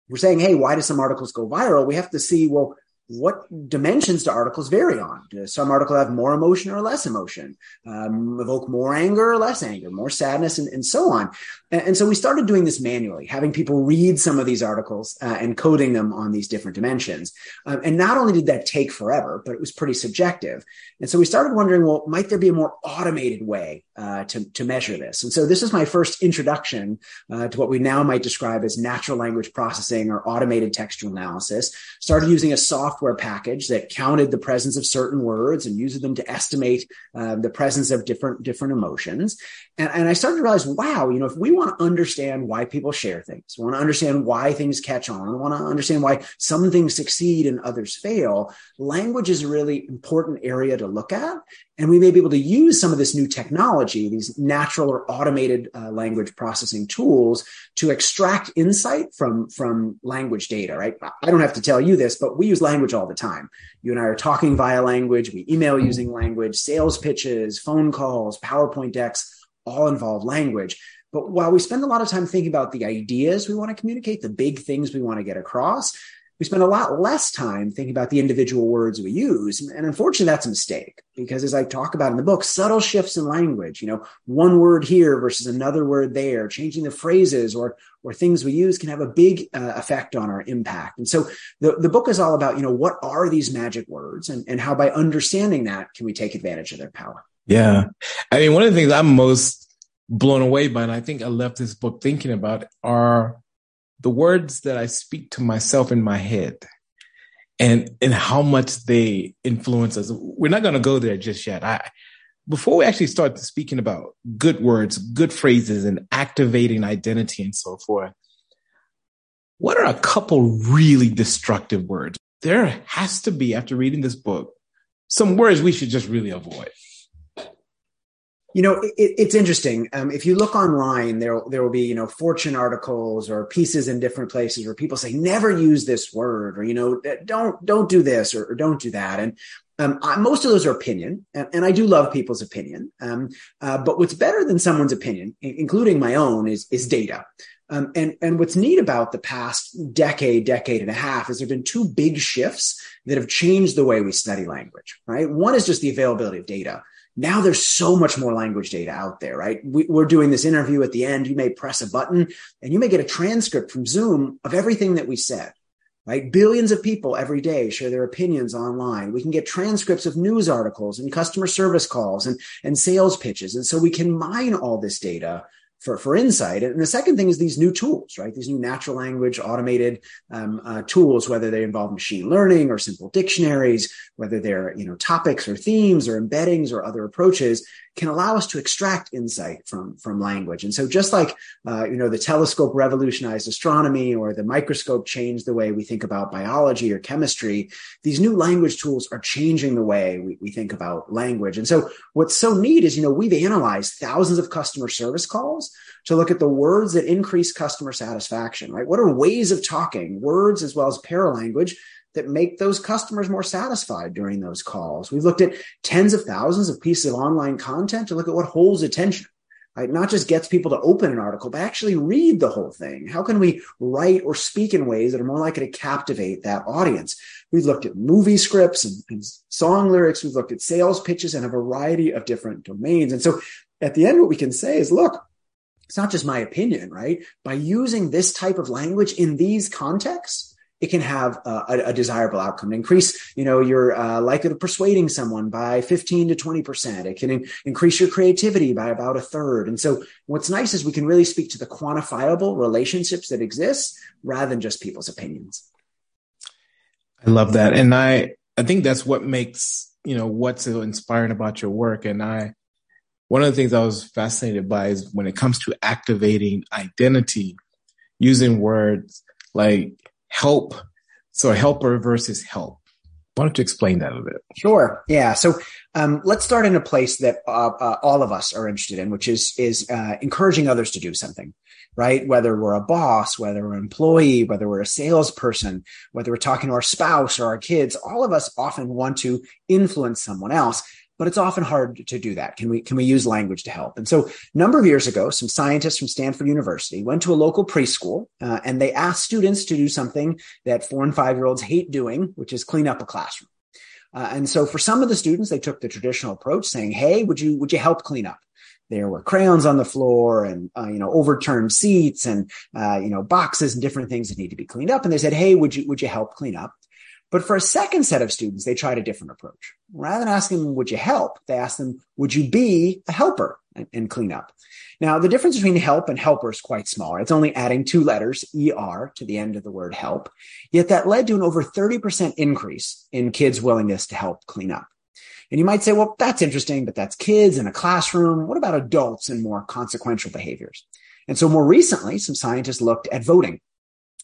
We're 0.08 0.16
saying, 0.18 0.40
hey, 0.40 0.54
why 0.54 0.74
do 0.74 0.82
some 0.82 1.00
articles 1.00 1.32
go 1.32 1.48
viral? 1.48 1.86
We 1.86 1.94
have 1.94 2.10
to 2.10 2.18
see, 2.18 2.46
well, 2.46 2.76
what 3.12 3.44
dimensions 3.68 4.24
do 4.24 4.30
articles 4.30 4.70
vary 4.70 4.98
on? 4.98 5.26
Do 5.30 5.46
some 5.46 5.70
article 5.70 5.96
have 5.96 6.10
more 6.10 6.32
emotion 6.32 6.72
or 6.72 6.80
less 6.80 7.04
emotion? 7.04 7.58
Um, 7.86 8.38
evoke 8.40 8.70
more 8.70 8.94
anger 8.94 9.32
or 9.32 9.36
less 9.36 9.62
anger, 9.62 9.90
more 9.90 10.08
sadness, 10.08 10.58
and, 10.58 10.66
and 10.68 10.84
so 10.84 11.10
on. 11.12 11.30
And, 11.70 11.82
and, 11.88 11.96
so 11.96 12.08
we 12.08 12.14
started 12.14 12.46
doing 12.46 12.64
this 12.64 12.80
manually, 12.80 13.26
having 13.26 13.52
people 13.52 13.84
read 13.84 14.18
some 14.18 14.38
of 14.38 14.46
these 14.46 14.62
articles 14.62 15.18
uh, 15.20 15.36
and 15.38 15.58
coding 15.58 15.92
them 15.92 16.12
on 16.14 16.32
these 16.32 16.48
different 16.48 16.74
dimensions. 16.74 17.34
Um, 17.66 17.82
and 17.84 17.98
not 17.98 18.16
only 18.16 18.32
did 18.32 18.46
that 18.46 18.64
take 18.64 18.90
forever, 18.90 19.42
but 19.44 19.52
it 19.52 19.60
was 19.60 19.72
pretty 19.72 19.94
subjective. 19.94 20.64
And 20.98 21.10
so 21.10 21.18
we 21.18 21.26
started 21.26 21.54
wondering, 21.54 21.84
well, 21.84 22.04
might 22.06 22.30
there 22.30 22.38
be 22.38 22.48
a 22.48 22.54
more 22.54 22.76
automated 22.82 23.46
way 23.46 23.84
uh, 23.96 24.24
to, 24.24 24.50
to 24.52 24.64
measure 24.64 24.96
this? 24.96 25.22
And 25.22 25.32
so 25.32 25.44
this 25.44 25.62
is 25.62 25.72
my 25.72 25.84
first 25.84 26.22
introduction 26.22 26.98
uh, 27.30 27.48
to 27.48 27.58
what 27.58 27.68
we 27.68 27.78
now 27.78 28.02
might 28.02 28.22
describe 28.22 28.64
as 28.64 28.78
natural 28.78 29.18
language 29.18 29.52
processing 29.52 30.10
or 30.10 30.26
automated 30.26 30.72
textual 30.72 31.12
analysis. 31.12 31.76
Started 32.00 32.30
using 32.30 32.54
a 32.54 32.56
software 32.56 33.01
software 33.02 33.16
package 33.16 33.66
that 33.66 33.88
counted 33.88 34.30
the 34.30 34.38
presence 34.38 34.76
of 34.76 34.86
certain 34.86 35.22
words 35.22 35.66
and 35.66 35.76
used 35.76 36.00
them 36.02 36.14
to 36.14 36.30
estimate 36.30 36.88
uh, 37.16 37.34
the 37.34 37.50
presence 37.50 37.90
of 37.90 38.04
different 38.04 38.44
different 38.44 38.72
emotions. 38.72 39.38
And, 39.76 39.90
and 39.92 40.08
I 40.08 40.12
started 40.12 40.36
to 40.36 40.42
realize, 40.42 40.66
wow, 40.66 41.10
you 41.10 41.18
know, 41.18 41.26
if 41.26 41.36
we 41.36 41.50
want 41.50 41.76
to 41.76 41.84
understand 41.84 42.46
why 42.46 42.64
people 42.64 42.92
share 42.92 43.20
things, 43.20 43.56
want 43.58 43.74
to 43.74 43.80
understand 43.80 44.24
why 44.24 44.52
things 44.52 44.80
catch 44.80 45.10
on, 45.10 45.40
want 45.40 45.58
to 45.58 45.64
understand 45.64 46.02
why 46.02 46.24
some 46.38 46.70
things 46.70 46.94
succeed 46.94 47.46
and 47.46 47.58
others 47.60 47.96
fail, 47.96 48.54
language 48.78 49.30
is 49.30 49.42
a 49.42 49.48
really 49.48 49.84
important 49.88 50.40
area 50.44 50.76
to 50.76 50.86
look 50.86 51.12
at. 51.12 51.38
And 51.82 51.90
we 51.90 51.98
may 51.98 52.12
be 52.12 52.20
able 52.20 52.30
to 52.30 52.38
use 52.38 52.80
some 52.80 52.92
of 52.92 52.98
this 52.98 53.12
new 53.12 53.26
technology, 53.26 54.08
these 54.08 54.38
natural 54.38 54.88
or 54.88 55.10
automated 55.10 55.68
uh, 55.74 55.90
language 55.90 56.36
processing 56.36 56.86
tools 56.86 57.44
to 57.74 57.90
extract 57.90 58.52
insight 58.54 59.12
from, 59.16 59.48
from 59.50 59.98
language 60.04 60.46
data, 60.46 60.76
right? 60.76 60.94
I 61.02 61.30
don't 61.32 61.40
have 61.40 61.54
to 61.54 61.60
tell 61.60 61.80
you 61.80 61.96
this, 61.96 62.18
but 62.18 62.38
we 62.38 62.46
use 62.46 62.62
language 62.62 62.94
all 62.94 63.08
the 63.08 63.16
time. 63.16 63.50
You 63.82 63.90
and 63.90 64.00
I 64.00 64.04
are 64.04 64.14
talking 64.14 64.56
via 64.56 64.80
language. 64.80 65.34
We 65.34 65.44
email 65.50 65.76
using 65.76 66.12
language, 66.12 66.54
sales 66.54 66.98
pitches, 66.98 67.58
phone 67.58 67.90
calls, 67.90 68.38
PowerPoint 68.38 68.92
decks, 68.92 69.44
all 69.64 69.88
involve 69.88 70.22
language. 70.22 70.80
But 71.12 71.32
while 71.32 71.50
we 71.50 71.58
spend 71.58 71.82
a 71.82 71.88
lot 71.88 72.00
of 72.00 72.06
time 72.06 72.26
thinking 72.26 72.52
about 72.52 72.70
the 72.70 72.84
ideas 72.84 73.48
we 73.48 73.56
want 73.56 73.76
to 73.76 73.80
communicate, 73.80 74.22
the 74.22 74.28
big 74.28 74.60
things 74.60 74.94
we 74.94 75.02
want 75.02 75.18
to 75.18 75.24
get 75.24 75.36
across, 75.36 75.98
we 76.42 76.46
spend 76.46 76.64
a 76.64 76.66
lot 76.66 77.00
less 77.00 77.30
time 77.30 77.70
thinking 77.70 77.92
about 77.92 78.10
the 78.10 78.18
individual 78.18 78.66
words 78.66 79.00
we 79.00 79.12
use. 79.12 79.60
And 79.60 79.86
unfortunately, 79.86 80.26
that's 80.26 80.44
a 80.44 80.48
mistake 80.48 81.00
because 81.14 81.44
as 81.44 81.54
I 81.54 81.62
talk 81.62 81.94
about 81.94 82.10
in 82.10 82.16
the 82.16 82.24
book, 82.24 82.42
subtle 82.42 82.80
shifts 82.80 83.16
in 83.16 83.26
language, 83.26 83.80
you 83.80 83.86
know, 83.86 84.04
one 84.24 84.58
word 84.58 84.82
here 84.82 85.20
versus 85.20 85.46
another 85.46 85.84
word 85.84 86.14
there, 86.14 86.48
changing 86.48 86.82
the 86.82 86.90
phrases 86.90 87.54
or, 87.54 87.76
or 88.02 88.12
things 88.12 88.44
we 88.44 88.50
use 88.50 88.76
can 88.76 88.88
have 88.88 89.00
a 89.00 89.06
big 89.06 89.50
uh, 89.54 89.74
effect 89.76 90.16
on 90.16 90.30
our 90.30 90.42
impact. 90.42 90.98
And 90.98 91.08
so 91.08 91.28
the, 91.60 91.76
the 91.76 91.88
book 91.88 92.08
is 92.08 92.18
all 92.18 92.34
about, 92.34 92.56
you 92.56 92.62
know, 92.62 92.72
what 92.72 92.96
are 93.04 93.30
these 93.30 93.54
magic 93.54 93.86
words 93.86 94.28
and, 94.28 94.44
and 94.48 94.60
how 94.60 94.74
by 94.74 94.90
understanding 94.90 95.62
that 95.64 95.94
can 95.94 96.06
we 96.06 96.12
take 96.12 96.34
advantage 96.34 96.72
of 96.72 96.78
their 96.78 96.90
power? 96.90 97.24
Yeah. 97.46 97.84
I 98.32 98.40
mean, 98.40 98.52
one 98.52 98.64
of 98.64 98.74
the 98.74 98.80
things 98.80 98.90
I'm 98.90 99.14
most 99.14 99.72
blown 100.08 100.42
away 100.42 100.66
by, 100.66 100.82
and 100.82 100.90
I 100.90 101.02
think 101.02 101.22
I 101.22 101.28
left 101.28 101.58
this 101.58 101.74
book 101.74 102.02
thinking 102.02 102.32
about 102.32 102.64
are 102.82 103.41
the 104.02 104.10
words 104.10 104.60
that 104.62 104.76
I 104.76 104.86
speak 104.86 105.30
to 105.32 105.42
myself 105.42 105.92
in 105.92 106.02
my 106.02 106.18
head 106.18 106.58
and 107.58 107.90
and 108.00 108.12
how 108.12 108.42
much 108.42 108.84
they 108.84 109.34
influence 109.44 109.96
us. 109.96 110.10
We're 110.12 110.50
not 110.50 110.62
going 110.62 110.74
to 110.74 110.80
go 110.80 110.98
there 110.98 111.16
just 111.16 111.46
yet. 111.46 111.64
I 111.64 111.90
before 112.48 112.76
we 112.76 112.84
actually 112.84 113.06
start 113.06 113.38
speaking 113.38 113.78
about 113.78 114.16
good 114.36 114.60
words, 114.60 114.98
good 114.98 115.32
phrases 115.32 115.84
and 115.84 116.06
activating 116.10 116.84
identity 116.84 117.44
and 117.44 117.54
so 117.54 117.78
forth. 117.78 118.12
What 119.58 119.78
are 119.78 119.86
a 119.86 119.94
couple 119.94 120.58
really 120.58 121.08
destructive 121.08 121.84
words? 121.84 122.18
There 122.42 122.82
has 122.86 123.22
to 123.22 123.30
be 123.30 123.54
after 123.54 123.76
reading 123.76 124.00
this 124.00 124.16
book 124.16 124.54
some 125.12 125.36
words 125.36 125.60
we 125.60 125.72
should 125.72 125.90
just 125.90 126.08
really 126.08 126.30
avoid. 126.30 126.70
You 128.54 128.62
know, 128.62 128.80
it, 128.82 128.92
it's 128.96 129.34
interesting. 129.34 129.88
Um, 129.92 130.10
if 130.10 130.26
you 130.26 130.34
look 130.34 130.54
online, 130.54 131.18
there 131.18 131.40
there 131.48 131.62
will 131.62 131.70
be 131.70 131.86
you 131.86 131.94
know 131.94 132.06
fortune 132.06 132.56
articles 132.56 133.30
or 133.30 133.46
pieces 133.46 133.88
in 133.88 134.00
different 134.00 134.30
places 134.30 134.66
where 134.66 134.74
people 134.74 134.96
say 134.96 135.12
never 135.12 135.50
use 135.50 135.84
this 135.84 136.12
word 136.12 136.58
or 136.58 136.64
you 136.64 136.74
know 136.74 137.00
don't 137.24 137.64
don't 137.64 137.88
do 137.88 138.02
this 138.02 138.34
or, 138.34 138.44
or 138.44 138.54
don't 138.54 138.80
do 138.80 138.90
that. 138.90 139.20
And 139.20 139.38
um, 139.78 139.98
I, 140.02 140.16
most 140.16 140.44
of 140.44 140.50
those 140.50 140.66
are 140.66 140.70
opinion, 140.70 141.26
and, 141.34 141.48
and, 141.52 141.64
I 141.64 141.72
do 141.72 141.86
love 141.86 142.12
people's 142.12 142.42
opinion. 142.42 142.92
Um, 143.00 143.30
uh, 143.60 143.78
but 143.78 143.98
what's 143.98 144.14
better 144.14 144.44
than 144.44 144.58
someone's 144.58 144.92
opinion, 144.92 145.34
including 145.40 145.98
my 145.98 146.14
own, 146.14 146.46
is 146.46 146.66
is 146.70 146.86
data. 146.86 147.24
Um, 147.70 147.90
and 147.96 148.16
and 148.20 148.38
what's 148.38 148.54
neat 148.54 148.78
about 148.78 149.12
the 149.12 149.18
past 149.18 149.94
decade, 149.94 150.44
decade 150.44 150.82
and 150.82 150.90
a 150.90 150.94
half, 150.94 151.30
is 151.30 151.38
there've 151.38 151.48
been 151.48 151.64
two 151.64 151.88
big 151.88 152.18
shifts 152.18 152.80
that 153.06 153.16
have 153.16 153.28
changed 153.28 153.76
the 153.76 153.84
way 153.84 154.02
we 154.02 154.12
study 154.12 154.44
language. 154.44 155.00
Right, 155.06 155.28
one 155.28 155.54
is 155.54 155.66
just 155.66 155.80
the 155.80 155.90
availability 155.90 156.38
of 156.38 156.46
data 156.46 156.82
now 157.16 157.40
there's 157.40 157.64
so 157.64 157.96
much 157.96 158.18
more 158.18 158.32
language 158.32 158.70
data 158.70 158.90
out 158.90 159.20
there, 159.20 159.36
right? 159.36 159.60
We, 159.64 159.86
are 159.88 160.06
doing 160.06 160.30
this 160.30 160.44
interview 160.44 160.82
at 160.82 160.92
the 160.92 161.04
end. 161.04 161.26
You 161.26 161.36
may 161.36 161.50
press 161.50 161.82
a 161.82 161.90
button 161.90 162.28
and 162.62 162.72
you 162.72 162.78
may 162.78 162.88
get 162.88 163.00
a 163.00 163.04
transcript 163.04 163.70
from 163.70 163.86
Zoom 163.86 164.40
of 164.44 164.54
everything 164.54 164.94
that 164.94 165.06
we 165.06 165.16
said, 165.16 165.52
right? 166.06 166.32
Billions 166.32 166.72
of 166.72 166.82
people 166.82 167.16
every 167.16 167.42
day 167.42 167.68
share 167.68 167.90
their 167.90 168.04
opinions 168.04 168.54
online. 168.54 169.12
We 169.12 169.20
can 169.20 169.30
get 169.30 169.46
transcripts 169.46 170.06
of 170.06 170.16
news 170.16 170.48
articles 170.48 170.98
and 170.98 171.12
customer 171.12 171.46
service 171.46 171.86
calls 171.86 172.26
and, 172.26 172.40
and 172.64 172.78
sales 172.78 173.16
pitches. 173.16 173.54
And 173.54 173.66
so 173.66 173.78
we 173.78 173.90
can 173.90 174.16
mine 174.16 174.54
all 174.54 174.78
this 174.78 174.98
data 174.98 175.44
for, 175.82 175.98
for 175.98 176.14
insight. 176.14 176.62
And 176.62 176.80
the 176.80 176.86
second 176.86 177.16
thing 177.16 177.28
is 177.28 177.38
these 177.38 177.58
new 177.58 177.72
tools, 177.72 178.16
right? 178.16 178.32
These 178.32 178.48
new 178.48 178.58
natural 178.58 178.96
language 178.96 179.40
automated 179.40 180.04
um, 180.30 180.60
uh, 180.64 180.82
tools, 180.86 181.28
whether 181.28 181.50
they 181.50 181.64
involve 181.64 181.92
machine 181.92 182.28
learning 182.28 182.70
or 182.70 182.78
simple 182.78 183.10
dictionaries, 183.10 183.92
whether 184.16 184.38
they're, 184.40 184.74
you 184.76 184.86
know, 184.86 184.94
topics 184.96 185.48
or 185.48 185.56
themes 185.56 186.06
or 186.06 186.20
embeddings 186.20 186.72
or 186.72 186.84
other 186.84 187.04
approaches 187.04 187.66
can 187.94 188.08
allow 188.08 188.36
us 188.36 188.46
to 188.46 188.58
extract 188.58 189.10
insight 189.12 189.68
from, 189.68 189.96
from 189.96 190.18
language. 190.18 190.64
And 190.64 190.72
so 190.72 190.88
just 190.88 191.12
like, 191.12 191.36
uh, 191.66 191.84
you 191.84 191.96
know, 191.96 192.08
the 192.08 192.18
telescope 192.18 192.72
revolutionized 192.74 193.46
astronomy 193.46 194.14
or 194.14 194.32
the 194.32 194.44
microscope 194.44 195.06
changed 195.06 195.46
the 195.46 195.52
way 195.52 195.72
we 195.72 195.84
think 195.84 196.02
about 196.02 196.32
biology 196.32 196.90
or 196.92 196.98
chemistry, 196.98 197.70
these 198.02 198.18
new 198.18 198.34
language 198.34 198.80
tools 198.80 199.08
are 199.12 199.18
changing 199.18 199.74
the 199.74 199.82
way 199.82 200.18
we, 200.18 200.38
we 200.40 200.50
think 200.50 200.72
about 200.72 201.12
language. 201.12 201.58
And 201.58 201.68
so 201.68 201.90
what's 202.14 202.36
so 202.36 202.54
neat 202.54 202.84
is, 202.84 202.96
you 202.96 203.02
know, 203.02 203.12
we've 203.12 203.32
analyzed 203.32 203.94
thousands 203.94 204.38
of 204.38 204.48
customer 204.48 204.88
service 204.88 205.26
calls 205.26 205.70
to 206.06 206.16
look 206.16 206.30
at 206.30 206.38
the 206.38 206.48
words 206.48 206.94
that 206.94 207.04
increase 207.04 207.52
customer 207.52 207.92
satisfaction, 207.92 208.72
right? 208.72 208.86
What 208.86 209.00
are 209.00 209.14
ways 209.14 209.52
of 209.52 209.66
talking, 209.66 210.20
words 210.20 210.62
as 210.62 210.74
well 210.74 210.88
as 210.88 210.98
paralanguage 210.98 211.74
that 212.14 212.28
make 212.28 212.58
those 212.58 212.78
customers 212.78 213.28
more 213.28 213.42
satisfied 213.42 214.14
during 214.14 214.40
those 214.40 214.62
calls. 214.62 215.10
We've 215.10 215.24
looked 215.24 215.40
at 215.40 215.54
tens 215.82 216.14
of 216.14 216.24
thousands 216.24 216.68
of 216.68 216.80
pieces 216.80 217.12
of 217.12 217.18
online 217.18 217.58
content 217.58 218.08
to 218.08 218.14
look 218.14 218.28
at 218.28 218.34
what 218.34 218.46
holds 218.46 218.82
attention. 218.82 219.26
Right? 219.74 219.88
Not 219.88 220.10
just 220.10 220.28
gets 220.28 220.48
people 220.48 220.72
to 220.72 220.80
open 220.80 221.12
an 221.12 221.18
article, 221.18 221.48
but 221.48 221.62
actually 221.62 221.96
read 221.96 222.40
the 222.40 222.50
whole 222.50 222.72
thing. 222.72 223.08
How 223.08 223.22
can 223.22 223.38
we 223.38 223.62
write 223.80 224.20
or 224.22 224.34
speak 224.34 224.74
in 224.74 224.84
ways 224.84 225.12
that 225.12 225.20
are 225.22 225.24
more 225.24 225.38
likely 225.38 225.64
to 225.66 225.78
captivate 225.78 226.42
that 226.42 226.64
audience? 226.66 227.18
We've 227.50 227.64
looked 227.64 227.86
at 227.86 227.96
movie 227.96 228.36
scripts 228.36 228.84
and, 228.84 229.02
and 229.08 229.24
song 229.48 229.88
lyrics. 229.90 230.22
We've 230.22 230.34
looked 230.34 230.52
at 230.52 230.60
sales 230.60 231.00
pitches 231.00 231.34
and 231.34 231.46
a 231.46 231.48
variety 231.48 232.10
of 232.10 232.26
different 232.26 232.64
domains. 232.64 233.14
And 233.14 233.22
so 233.22 233.40
at 233.80 233.94
the 233.94 234.04
end, 234.04 234.20
what 234.20 234.28
we 234.28 234.36
can 234.36 234.52
say 234.52 234.76
is, 234.76 234.92
look, 234.92 235.24
it's 235.88 235.96
not 235.96 236.10
just 236.10 236.26
my 236.26 236.40
opinion, 236.40 236.90
right? 236.90 237.24
By 237.42 237.54
using 237.54 238.10
this 238.10 238.34
type 238.34 238.58
of 238.58 238.68
language 238.68 239.14
in 239.14 239.38
these 239.38 239.70
contexts, 239.70 240.51
it 240.82 240.90
can 240.90 241.00
have 241.00 241.38
a, 241.46 241.82
a 241.86 241.92
desirable 241.92 242.40
outcome. 242.40 242.72
Increase, 242.72 243.36
you 243.36 243.44
know, 243.44 243.60
your 243.60 243.96
uh, 243.96 244.20
likelihood 244.20 244.56
of 244.56 244.60
persuading 244.60 245.08
someone 245.08 245.48
by 245.48 245.80
15 245.80 246.28
to 246.28 246.34
20%. 246.34 247.04
It 247.04 247.18
can 247.18 247.30
in- 247.30 247.48
increase 247.64 248.00
your 248.00 248.10
creativity 248.10 248.72
by 248.72 248.88
about 248.88 249.16
a 249.16 249.20
third. 249.20 249.68
And 249.68 249.78
so 249.78 250.02
what's 250.26 250.50
nice 250.50 250.74
is 250.74 250.84
we 250.84 250.90
can 250.90 251.06
really 251.06 251.24
speak 251.24 251.50
to 251.50 251.58
the 251.58 251.66
quantifiable 251.66 252.58
relationships 252.58 253.28
that 253.28 253.40
exist 253.40 253.96
rather 254.24 254.50
than 254.50 254.60
just 254.60 254.82
people's 254.82 255.08
opinions. 255.08 255.70
I 257.24 257.30
love 257.30 257.52
that. 257.52 257.74
And 257.74 257.94
I, 257.94 258.34
I 258.58 258.64
think 258.64 258.82
that's 258.82 259.06
what 259.06 259.22
makes, 259.22 259.88
you 260.04 260.16
know, 260.16 260.26
what's 260.26 260.64
so 260.64 260.80
inspiring 260.80 261.30
about 261.30 261.62
your 261.62 261.70
work. 261.70 262.06
And 262.06 262.20
I, 262.20 262.54
one 263.28 263.42
of 263.42 263.46
the 263.46 263.54
things 263.54 263.72
I 263.72 263.84
was 263.84 264.02
fascinated 264.02 264.68
by 264.68 264.88
is 264.88 265.14
when 265.14 265.28
it 265.28 265.36
comes 265.36 265.60
to 265.60 265.76
activating 265.80 266.64
identity, 266.72 267.54
using 268.18 268.58
words 268.58 269.22
like 269.54 270.11
help, 270.32 270.74
so 271.30 271.52
helper 271.52 271.98
versus 271.98 272.42
help. 272.42 272.78
Why 273.34 273.44
don't 273.44 273.56
you 273.56 273.62
explain 273.62 274.00
that 274.00 274.12
a 274.12 274.22
bit? 274.22 274.36
Sure. 274.56 275.04
Yeah. 275.08 275.34
So 275.34 275.54
um, 275.94 276.20
let's 276.24 276.44
start 276.44 276.66
in 276.66 276.76
a 276.76 276.80
place 276.80 277.18
that 277.18 277.36
uh, 277.46 277.68
uh, 277.68 277.96
all 278.02 278.22
of 278.22 278.32
us 278.32 278.52
are 278.52 278.68
interested 278.68 278.98
in, 278.98 279.10
which 279.10 279.28
is 279.28 279.54
is 279.58 279.88
uh, 279.90 280.16
encouraging 280.20 280.68
others 280.68 280.90
to 280.92 281.00
do 281.00 281.14
something, 281.14 281.54
right? 281.96 282.26
Whether 282.26 282.58
we're 282.60 282.74
a 282.74 282.84
boss, 282.84 283.38
whether 283.38 283.66
we're 283.66 283.74
an 283.74 283.84
employee, 283.84 284.44
whether 284.44 284.68
we're 284.68 284.82
a 284.82 284.86
salesperson, 284.86 285.84
whether 286.12 286.30
we're 286.30 286.36
talking 286.36 286.68
to 286.68 286.74
our 286.74 286.82
spouse 286.82 287.38
or 287.38 287.46
our 287.46 287.58
kids, 287.58 287.96
all 287.96 288.22
of 288.22 288.32
us 288.32 288.52
often 288.58 288.88
want 288.88 289.18
to 289.18 289.42
influence 289.68 290.22
someone 290.22 290.52
else 290.52 290.82
but 291.18 291.28
it's 291.28 291.38
often 291.38 291.64
hard 291.64 292.06
to 292.06 292.18
do 292.18 292.34
that. 292.34 292.56
Can 292.56 292.68
we 292.68 292.80
can 292.80 292.96
we 292.96 293.04
use 293.04 293.26
language 293.26 293.64
to 293.64 293.70
help? 293.70 293.98
And 293.98 294.08
so, 294.08 294.26
a 294.26 294.58
number 294.58 294.78
of 294.78 294.86
years 294.86 295.06
ago, 295.06 295.30
some 295.30 295.48
scientists 295.48 295.98
from 295.98 296.08
Stanford 296.08 296.48
University 296.48 297.02
went 297.02 297.22
to 297.22 297.32
a 297.32 297.36
local 297.36 297.64
preschool 297.64 298.26
uh, 298.40 298.60
and 298.64 298.80
they 298.80 298.92
asked 298.92 299.24
students 299.24 299.64
to 299.66 299.76
do 299.76 299.88
something 299.88 300.40
that 300.64 300.88
four 300.88 301.04
and 301.04 301.14
five 301.14 301.36
year 301.36 301.46
olds 301.46 301.62
hate 301.62 301.90
doing, 301.90 302.32
which 302.36 302.52
is 302.52 302.64
clean 302.64 302.88
up 302.88 303.02
a 303.02 303.06
classroom. 303.06 303.48
Uh, 304.14 304.28
and 304.32 304.48
so, 304.48 304.66
for 304.66 304.78
some 304.78 305.02
of 305.02 305.08
the 305.08 305.16
students, 305.16 305.50
they 305.50 305.58
took 305.58 305.80
the 305.80 305.88
traditional 305.88 306.32
approach, 306.32 306.66
saying, 306.66 306.92
"Hey, 306.92 307.24
would 307.24 307.40
you 307.40 307.58
would 307.58 307.72
you 307.72 307.78
help 307.78 308.02
clean 308.02 308.26
up?" 308.26 308.40
There 308.90 309.08
were 309.08 309.22
crayons 309.22 309.64
on 309.64 309.78
the 309.78 309.86
floor 309.86 310.44
and 310.44 310.70
uh, 310.76 310.88
you 310.88 310.98
know 310.98 311.10
overturned 311.10 311.72
seats 311.72 312.26
and 312.26 312.50
uh, 312.76 313.00
you 313.02 313.08
know 313.08 313.22
boxes 313.22 313.72
and 313.74 313.80
different 313.80 314.10
things 314.10 314.28
that 314.28 314.38
need 314.38 314.50
to 314.50 314.56
be 314.56 314.66
cleaned 314.66 314.90
up. 314.90 315.04
And 315.04 315.12
they 315.12 315.18
said, 315.18 315.32
"Hey, 315.32 315.54
would 315.54 315.74
you 315.74 315.88
would 315.88 316.02
you 316.02 316.08
help 316.08 316.34
clean 316.34 316.56
up?" 316.56 316.74
But 317.32 317.44
for 317.44 317.56
a 317.56 317.60
second 317.60 318.04
set 318.04 318.20
of 318.20 318.30
students, 318.30 318.64
they 318.64 318.74
tried 318.74 318.98
a 318.98 319.02
different 319.02 319.32
approach. 319.32 319.72
Rather 319.92 320.20
than 320.20 320.32
asking 320.32 320.62
them, 320.62 320.74
would 320.74 320.90
you 320.90 320.98
help? 320.98 321.38
They 321.48 321.54
asked 321.54 321.78
them, 321.78 321.98
would 322.18 322.34
you 322.34 322.48
be 322.50 323.02
a 323.08 323.12
helper 323.12 323.58
and, 323.74 323.86
and 323.92 324.10
clean 324.10 324.32
up? 324.32 324.52
Now, 325.00 325.18
the 325.18 325.30
difference 325.30 325.56
between 325.56 325.76
help 325.76 326.10
and 326.10 326.18
helper 326.18 326.50
is 326.50 326.60
quite 326.60 326.86
small. 326.86 327.16
It's 327.16 327.32
only 327.32 327.54
adding 327.56 327.84
two 327.84 328.04
letters, 328.04 328.44
ER, 328.54 329.12
to 329.16 329.24
the 329.24 329.38
end 329.38 329.56
of 329.56 329.64
the 329.64 329.70
word 329.70 329.94
help. 329.94 330.28
Yet 330.72 330.88
that 330.88 331.08
led 331.08 331.26
to 331.26 331.34
an 331.34 331.42
over 331.42 331.64
30% 331.64 332.34
increase 332.36 333.08
in 333.12 333.32
kids' 333.32 333.62
willingness 333.62 334.06
to 334.08 334.14
help 334.14 334.44
clean 334.46 334.70
up. 334.70 334.86
And 335.50 335.58
you 335.58 335.64
might 335.64 335.82
say, 335.82 335.92
well, 335.92 336.14
that's 336.18 336.42
interesting, 336.42 336.84
but 336.84 336.94
that's 336.94 337.16
kids 337.16 337.56
in 337.56 337.66
a 337.66 337.72
classroom. 337.72 338.46
What 338.46 338.58
about 338.58 338.74
adults 338.74 339.30
and 339.30 339.42
more 339.42 339.62
consequential 339.62 340.30
behaviors? 340.30 340.86
And 341.26 341.38
so 341.38 341.48
more 341.48 341.64
recently, 341.64 342.18
some 342.18 342.34
scientists 342.34 342.82
looked 342.82 343.08
at 343.08 343.24
voting 343.24 343.60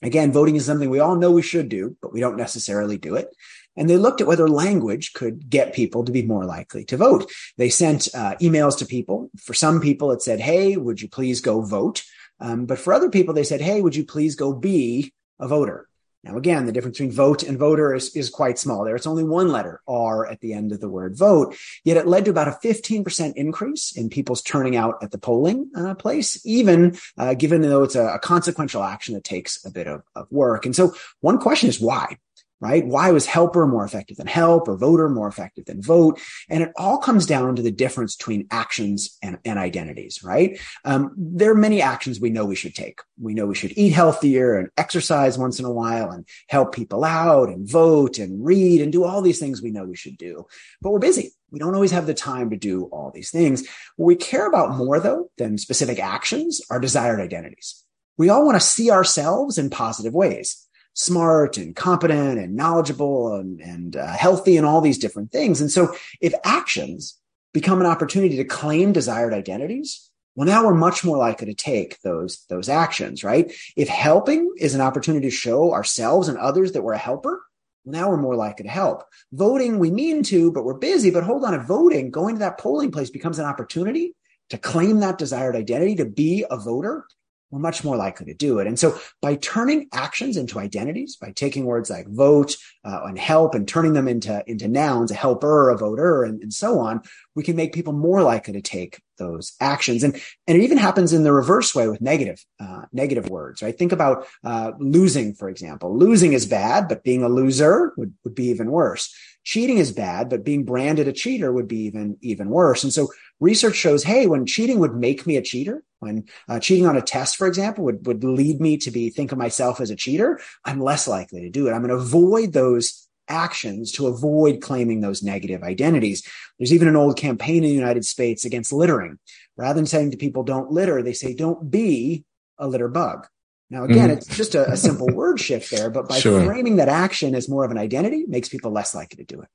Again, 0.03 0.33
voting 0.33 0.57
is 0.57 0.65
something 0.65 0.91
we 0.91 1.01
all 1.01 1.17
know 1.17 1.33
we 1.33 1.43
should 1.43 1.69
do, 1.69 1.97
but 2.01 2.13
we 2.13 2.21
don't 2.21 2.37
necessarily 2.37 2.99
do 2.99 3.17
it. 3.17 3.35
And 3.77 3.89
they 3.89 3.97
looked 3.97 4.21
at 4.21 4.27
whether 4.27 4.49
language 4.49 5.13
could 5.13 5.49
get 5.49 5.75
people 5.75 6.05
to 6.05 6.13
be 6.13 6.23
more 6.23 6.45
likely 6.45 6.85
to 6.87 6.97
vote. 6.97 7.31
They 7.57 7.69
sent 7.69 8.09
uh, 8.15 8.37
emails 8.41 8.79
to 8.79 8.87
people. 8.87 9.31
For 9.39 9.55
some 9.55 9.81
people, 9.81 10.13
it 10.13 10.23
said, 10.23 10.41
Hey, 10.41 10.77
would 10.77 11.01
you 11.01 11.09
please 11.09 11.41
go 11.41 11.63
vote? 11.63 12.03
Um, 12.41 12.67
but 12.67 12.79
for 12.79 12.93
other 12.93 13.11
people, 13.11 13.35
they 13.35 13.45
said, 13.45 13.61
Hey, 13.61 13.81
would 13.81 13.97
you 13.97 14.05
please 14.05 14.35
go 14.35 14.53
be 14.53 15.13
a 15.39 15.49
voter? 15.49 15.88
Now, 16.25 16.37
again, 16.37 16.67
the 16.67 16.73
difference 16.73 16.99
between 16.99 17.13
vote 17.13 17.45
and 17.45 17.59
voter 17.59 17.95
is, 17.95 18.15
is 18.17 18.29
quite 18.29 18.59
small 18.59 18.85
there. 18.85 18.97
It's 18.97 19.07
only 19.07 19.23
one 19.23 19.49
letter, 19.49 19.81
R, 19.87 20.27
at 20.27 20.41
the 20.41 20.53
end 20.53 20.73
of 20.73 20.81
the 20.81 20.89
word 20.89 21.17
vote. 21.17 21.57
Yet 21.85 21.97
it 21.97 22.09
led 22.09 22.25
to 22.25 22.31
about 22.31 22.49
a 22.49 22.59
15% 22.67 23.35
increase 23.37 23.97
in 23.97 24.11
people's 24.11 24.43
turning 24.43 24.75
out 24.75 24.97
at 25.01 25.13
the 25.13 25.19
polling 25.19 25.71
uh, 25.77 25.95
place, 25.95 26.45
even 26.45 26.99
uh, 27.19 27.35
given 27.35 27.63
though 27.63 27.85
it's 27.85 27.95
a, 27.95 28.15
a, 28.15 28.19
consequential 28.19 28.83
action 28.83 29.15
that 29.15 29.25
takes 29.25 29.65
a 29.65 29.71
bit 29.71 29.87
of, 29.87 30.03
of 30.17 30.27
work. 30.31 30.67
And 30.67 30.75
so 30.75 30.95
one 31.21 31.39
question 31.39 31.69
is 31.69 31.81
why? 31.81 32.17
Right? 32.61 32.85
Why 32.85 33.13
was 33.13 33.27
helper 33.27 33.67
more 33.67 33.85
effective 33.85 34.17
than 34.17 34.27
help 34.27 34.69
or 34.69 34.77
voter 34.77 35.09
more 35.09 35.29
effective 35.29 35.67
than 35.67 35.81
vote? 35.81 36.21
And 36.49 36.63
it 36.63 36.73
all 36.77 36.99
comes 36.99 37.27
down 37.27 37.57
to 37.57 37.63
the 37.63 37.71
difference 37.71 38.17
between 38.17 38.49
actions 38.51 39.17
and, 39.23 39.39
and 39.45 39.59
identities, 39.59 40.23
right? 40.25 40.59
Um, 40.85 41.13
there 41.17 41.53
are 41.53 41.57
many 41.57 41.81
actions 41.81 42.21
we 42.21 42.31
know 42.31 42.45
we 42.45 42.57
should 42.57 42.75
take. 42.75 43.01
We 43.21 43.35
know 43.35 43.47
we 43.47 43.55
should 43.55 43.77
eat 43.77 43.93
healthier 43.93 44.59
and 44.59 44.71
exercise 44.77 45.39
once 45.39 45.59
in 45.59 45.65
a 45.65 45.73
while 45.73 46.11
and 46.11 46.27
help 46.49 46.75
people 46.75 47.05
out 47.05 47.49
and 47.49 47.69
vote 47.69 48.19
and 48.19 48.45
read 48.45 48.81
and 48.81 48.93
do 48.93 49.05
all 49.05 49.23
these 49.23 49.39
things 49.39 49.63
we 49.63 49.71
know 49.71 49.85
we 49.85 49.97
should 49.97 50.19
do. 50.19 50.47
But 50.81 50.91
we're 50.91 50.99
busy. 50.99 51.33
We 51.51 51.59
don't 51.59 51.75
always 51.75 51.93
have 51.93 52.07
the 52.07 52.15
time 52.15 52.51
to 52.51 52.57
do 52.57 52.85
all 52.87 53.11
these 53.11 53.31
things. 53.31 53.67
What 53.97 54.07
we 54.07 54.17
care 54.17 54.47
about 54.47 54.77
more 54.77 55.01
though 55.01 55.31
than 55.39 55.59
specific 55.59 55.99
actions 55.99 56.61
are 56.71 56.81
desired 56.81 57.21
identities. 57.21 57.85
We 58.19 58.31
all 58.31 58.45
want 58.45 58.57
to 58.57 58.67
see 58.67 58.91
ourselves 58.91 59.59
in 59.59 59.71
positive 59.71 60.13
ways 60.13 60.68
smart 60.99 61.59
and 61.59 61.77
competent 61.77 62.41
and 62.41 62.57
knowledgeable 62.57 63.37
and, 63.37 63.61
and 63.61 63.95
uh, 63.95 64.09
healthy 64.09 64.57
and 64.57 64.67
all 64.67 64.81
these 64.81 64.99
different 64.99 65.31
things. 65.31 65.61
And 65.61 65.71
so 65.71 65.95
if 66.21 66.35
actions 66.45 67.17
become 67.55 67.81
an 67.81 67.87
opportunity 67.87 68.37
to 68.37 68.45
claim 68.45 68.93
desired 68.93 69.33
identities, 69.33 70.11
well, 70.35 70.49
now 70.49 70.67
we're 70.67 70.75
much 70.75 71.05
more 71.05 71.17
likely 71.17 71.47
to 71.47 71.55
take 71.55 72.01
those, 72.01 72.45
those 72.49 72.69
actions, 72.69 73.23
right? 73.23 73.53
If 73.77 73.89
helping 73.89 74.53
is 74.59 74.75
an 74.75 74.81
opportunity 74.81 75.29
to 75.29 75.35
show 75.35 75.73
ourselves 75.73 76.27
and 76.27 76.37
others 76.37 76.73
that 76.73 76.83
we're 76.83 76.95
a 76.95 76.99
helper, 76.99 77.43
well, 77.85 77.93
now 77.93 78.11
we're 78.11 78.17
more 78.17 78.35
likely 78.35 78.65
to 78.65 78.69
help. 78.71 79.05
Voting, 79.33 79.79
we 79.79 79.93
mean 79.93 80.25
to, 80.25 80.51
but 80.51 80.65
we're 80.65 80.75
busy. 80.75 81.11
But 81.11 81.23
hold 81.23 81.45
on, 81.45 81.55
if 81.55 81.63
voting, 81.63 82.11
going 82.11 82.35
to 82.35 82.41
that 82.41 82.59
polling 82.59 82.91
place 82.91 83.11
becomes 83.11 83.39
an 83.39 83.47
opportunity 83.47 84.17
to 84.51 84.59
claim 84.59 84.99
that 85.01 85.19
desired 85.19 85.55
identity, 85.55 85.95
to 85.97 86.07
be 86.07 86.45
a 86.51 86.57
voter, 86.57 87.07
we're 87.51 87.59
much 87.59 87.83
more 87.83 87.97
likely 87.97 88.27
to 88.27 88.35
do 88.35 88.59
it. 88.59 88.67
And 88.67 88.79
so 88.79 88.99
by 89.23 89.37
turning 89.37 89.89
actions 89.93 90.37
into 90.37 90.59
identities, 90.59 91.17
by 91.17 91.33
taking 91.33 91.65
words 91.65 91.89
like 91.89 92.07
vote 92.09 92.57
uh, 92.85 93.01
and 93.05 93.19
help 93.19 93.55
and 93.55 93.67
turning 93.67 93.95
them 93.95 94.07
into, 94.07 94.45
into 94.47 94.69
nouns, 94.69 95.11
a 95.11 95.15
helper, 95.15 95.71
a 95.71 95.77
voter, 95.77 96.25
and, 96.25 96.43
and 96.43 96.53
so 96.53 96.79
on, 96.79 97.01
we 97.35 97.43
can 97.43 97.57
make 97.57 97.73
people 97.73 97.93
more 97.93 98.23
likely 98.23 98.53
to 98.53 98.61
take 98.61 99.01
those 99.17 99.55
actions. 99.61 100.05
And, 100.05 100.15
and 100.47 100.57
it 100.59 100.63
even 100.63 100.79
happens 100.79 101.13
in 101.13 101.25
the 101.25 101.33
reverse 101.33 101.75
way 101.75 101.89
with 101.89 102.01
negative, 102.01 102.45
uh, 102.61 102.83
negative 102.93 103.29
words, 103.29 103.63
right? 103.63 103.77
Think 103.77 103.93
about, 103.93 104.27
uh, 104.45 104.73
losing, 104.79 105.35
for 105.35 105.49
example. 105.49 105.97
Losing 105.97 106.35
is 106.35 106.47
bad, 106.47 106.89
but 106.89 107.03
being 107.03 107.23
a 107.23 107.29
loser 107.29 107.93
would, 107.97 108.15
would 108.25 108.35
be 108.35 108.47
even 108.49 108.71
worse. 108.71 109.15
Cheating 109.45 109.79
is 109.79 109.93
bad, 109.93 110.29
but 110.29 110.45
being 110.45 110.65
branded 110.65 111.09
a 111.09 111.13
cheater 111.13 111.51
would 111.51 111.69
be 111.69 111.87
even, 111.87 112.19
even 112.21 112.51
worse. 112.51 112.85
And 112.85 112.93
so 112.93 113.09
research 113.41 113.77
shows, 113.77 114.05
hey, 114.05 114.27
when 114.27 114.47
cheating 114.47 114.79
would 114.79 114.95
make 114.95 115.27
me 115.27 115.37
a 115.37 115.43
cheater, 115.43 115.83
when 116.01 116.25
uh, 116.49 116.61
cheating 116.61 116.87
on 116.87 116.97
a 116.97 117.03
test, 117.03 117.37
for 117.37 117.47
example, 117.47 117.85
would, 117.85 118.07
would 118.07 118.25
lead 118.25 118.61
me 118.61 118.77
to 118.79 118.91
be 118.91 119.11
think 119.11 119.33
of 119.33 119.39
myself 119.39 119.81
as 119.81 119.91
a 119.91 119.97
cheater, 119.97 120.41
I'm 120.65 120.81
less 120.81 121.09
likely 121.09 121.43
to 121.43 121.51
do 121.51 121.69
it. 121.69 121.73
I'm 121.73 121.83
going 121.83 121.91
to 121.91 121.97
avoid 121.97 122.53
those 122.53 123.09
actions 123.29 123.93
to 123.93 124.07
avoid 124.07 124.61
claiming 124.61 125.01
those 125.01 125.23
negative 125.23 125.63
identities. 125.63 126.27
There's 126.59 126.73
even 126.73 126.89
an 126.89 126.97
old 126.97 127.17
campaign 127.17 127.65
in 127.65 127.71
the 127.71 127.77
United 127.77 128.05
States 128.05 128.45
against 128.45 128.73
littering. 128.73 129.19
Rather 129.57 129.75
than 129.75 129.87
saying 129.87 130.13
to 130.13 130.17
people, 130.17 130.45
don't 130.45 130.71
litter, 130.71 131.03
they 131.03 131.13
say, 131.13 131.35
don't 131.35 131.71
be 131.71 132.25
a 132.59 132.67
litter 132.67 132.89
bug. 132.89 133.27
Now, 133.71 133.85
again, 133.85 134.09
mm 134.09 134.17
it's 134.17 134.35
just 134.35 134.55
a, 134.55 134.71
a, 134.71 134.77
simple 134.79 135.09
word 135.09 135.39
shift 135.39 135.71
there, 135.71 135.91
but 135.91 136.09
by 136.09 136.19
sure. 136.19 136.43
framing 136.43 136.77
that 136.77 136.89
action 136.89 137.35
as 137.35 137.51
more 137.51 137.65
of 137.65 137.71
an 137.71 137.77
identity 137.77 138.25
makes 138.27 138.49
people 138.49 138.71
less 138.71 138.95
likely 138.95 139.23
to 139.23 139.25
do 139.25 139.43
it. 139.43 139.49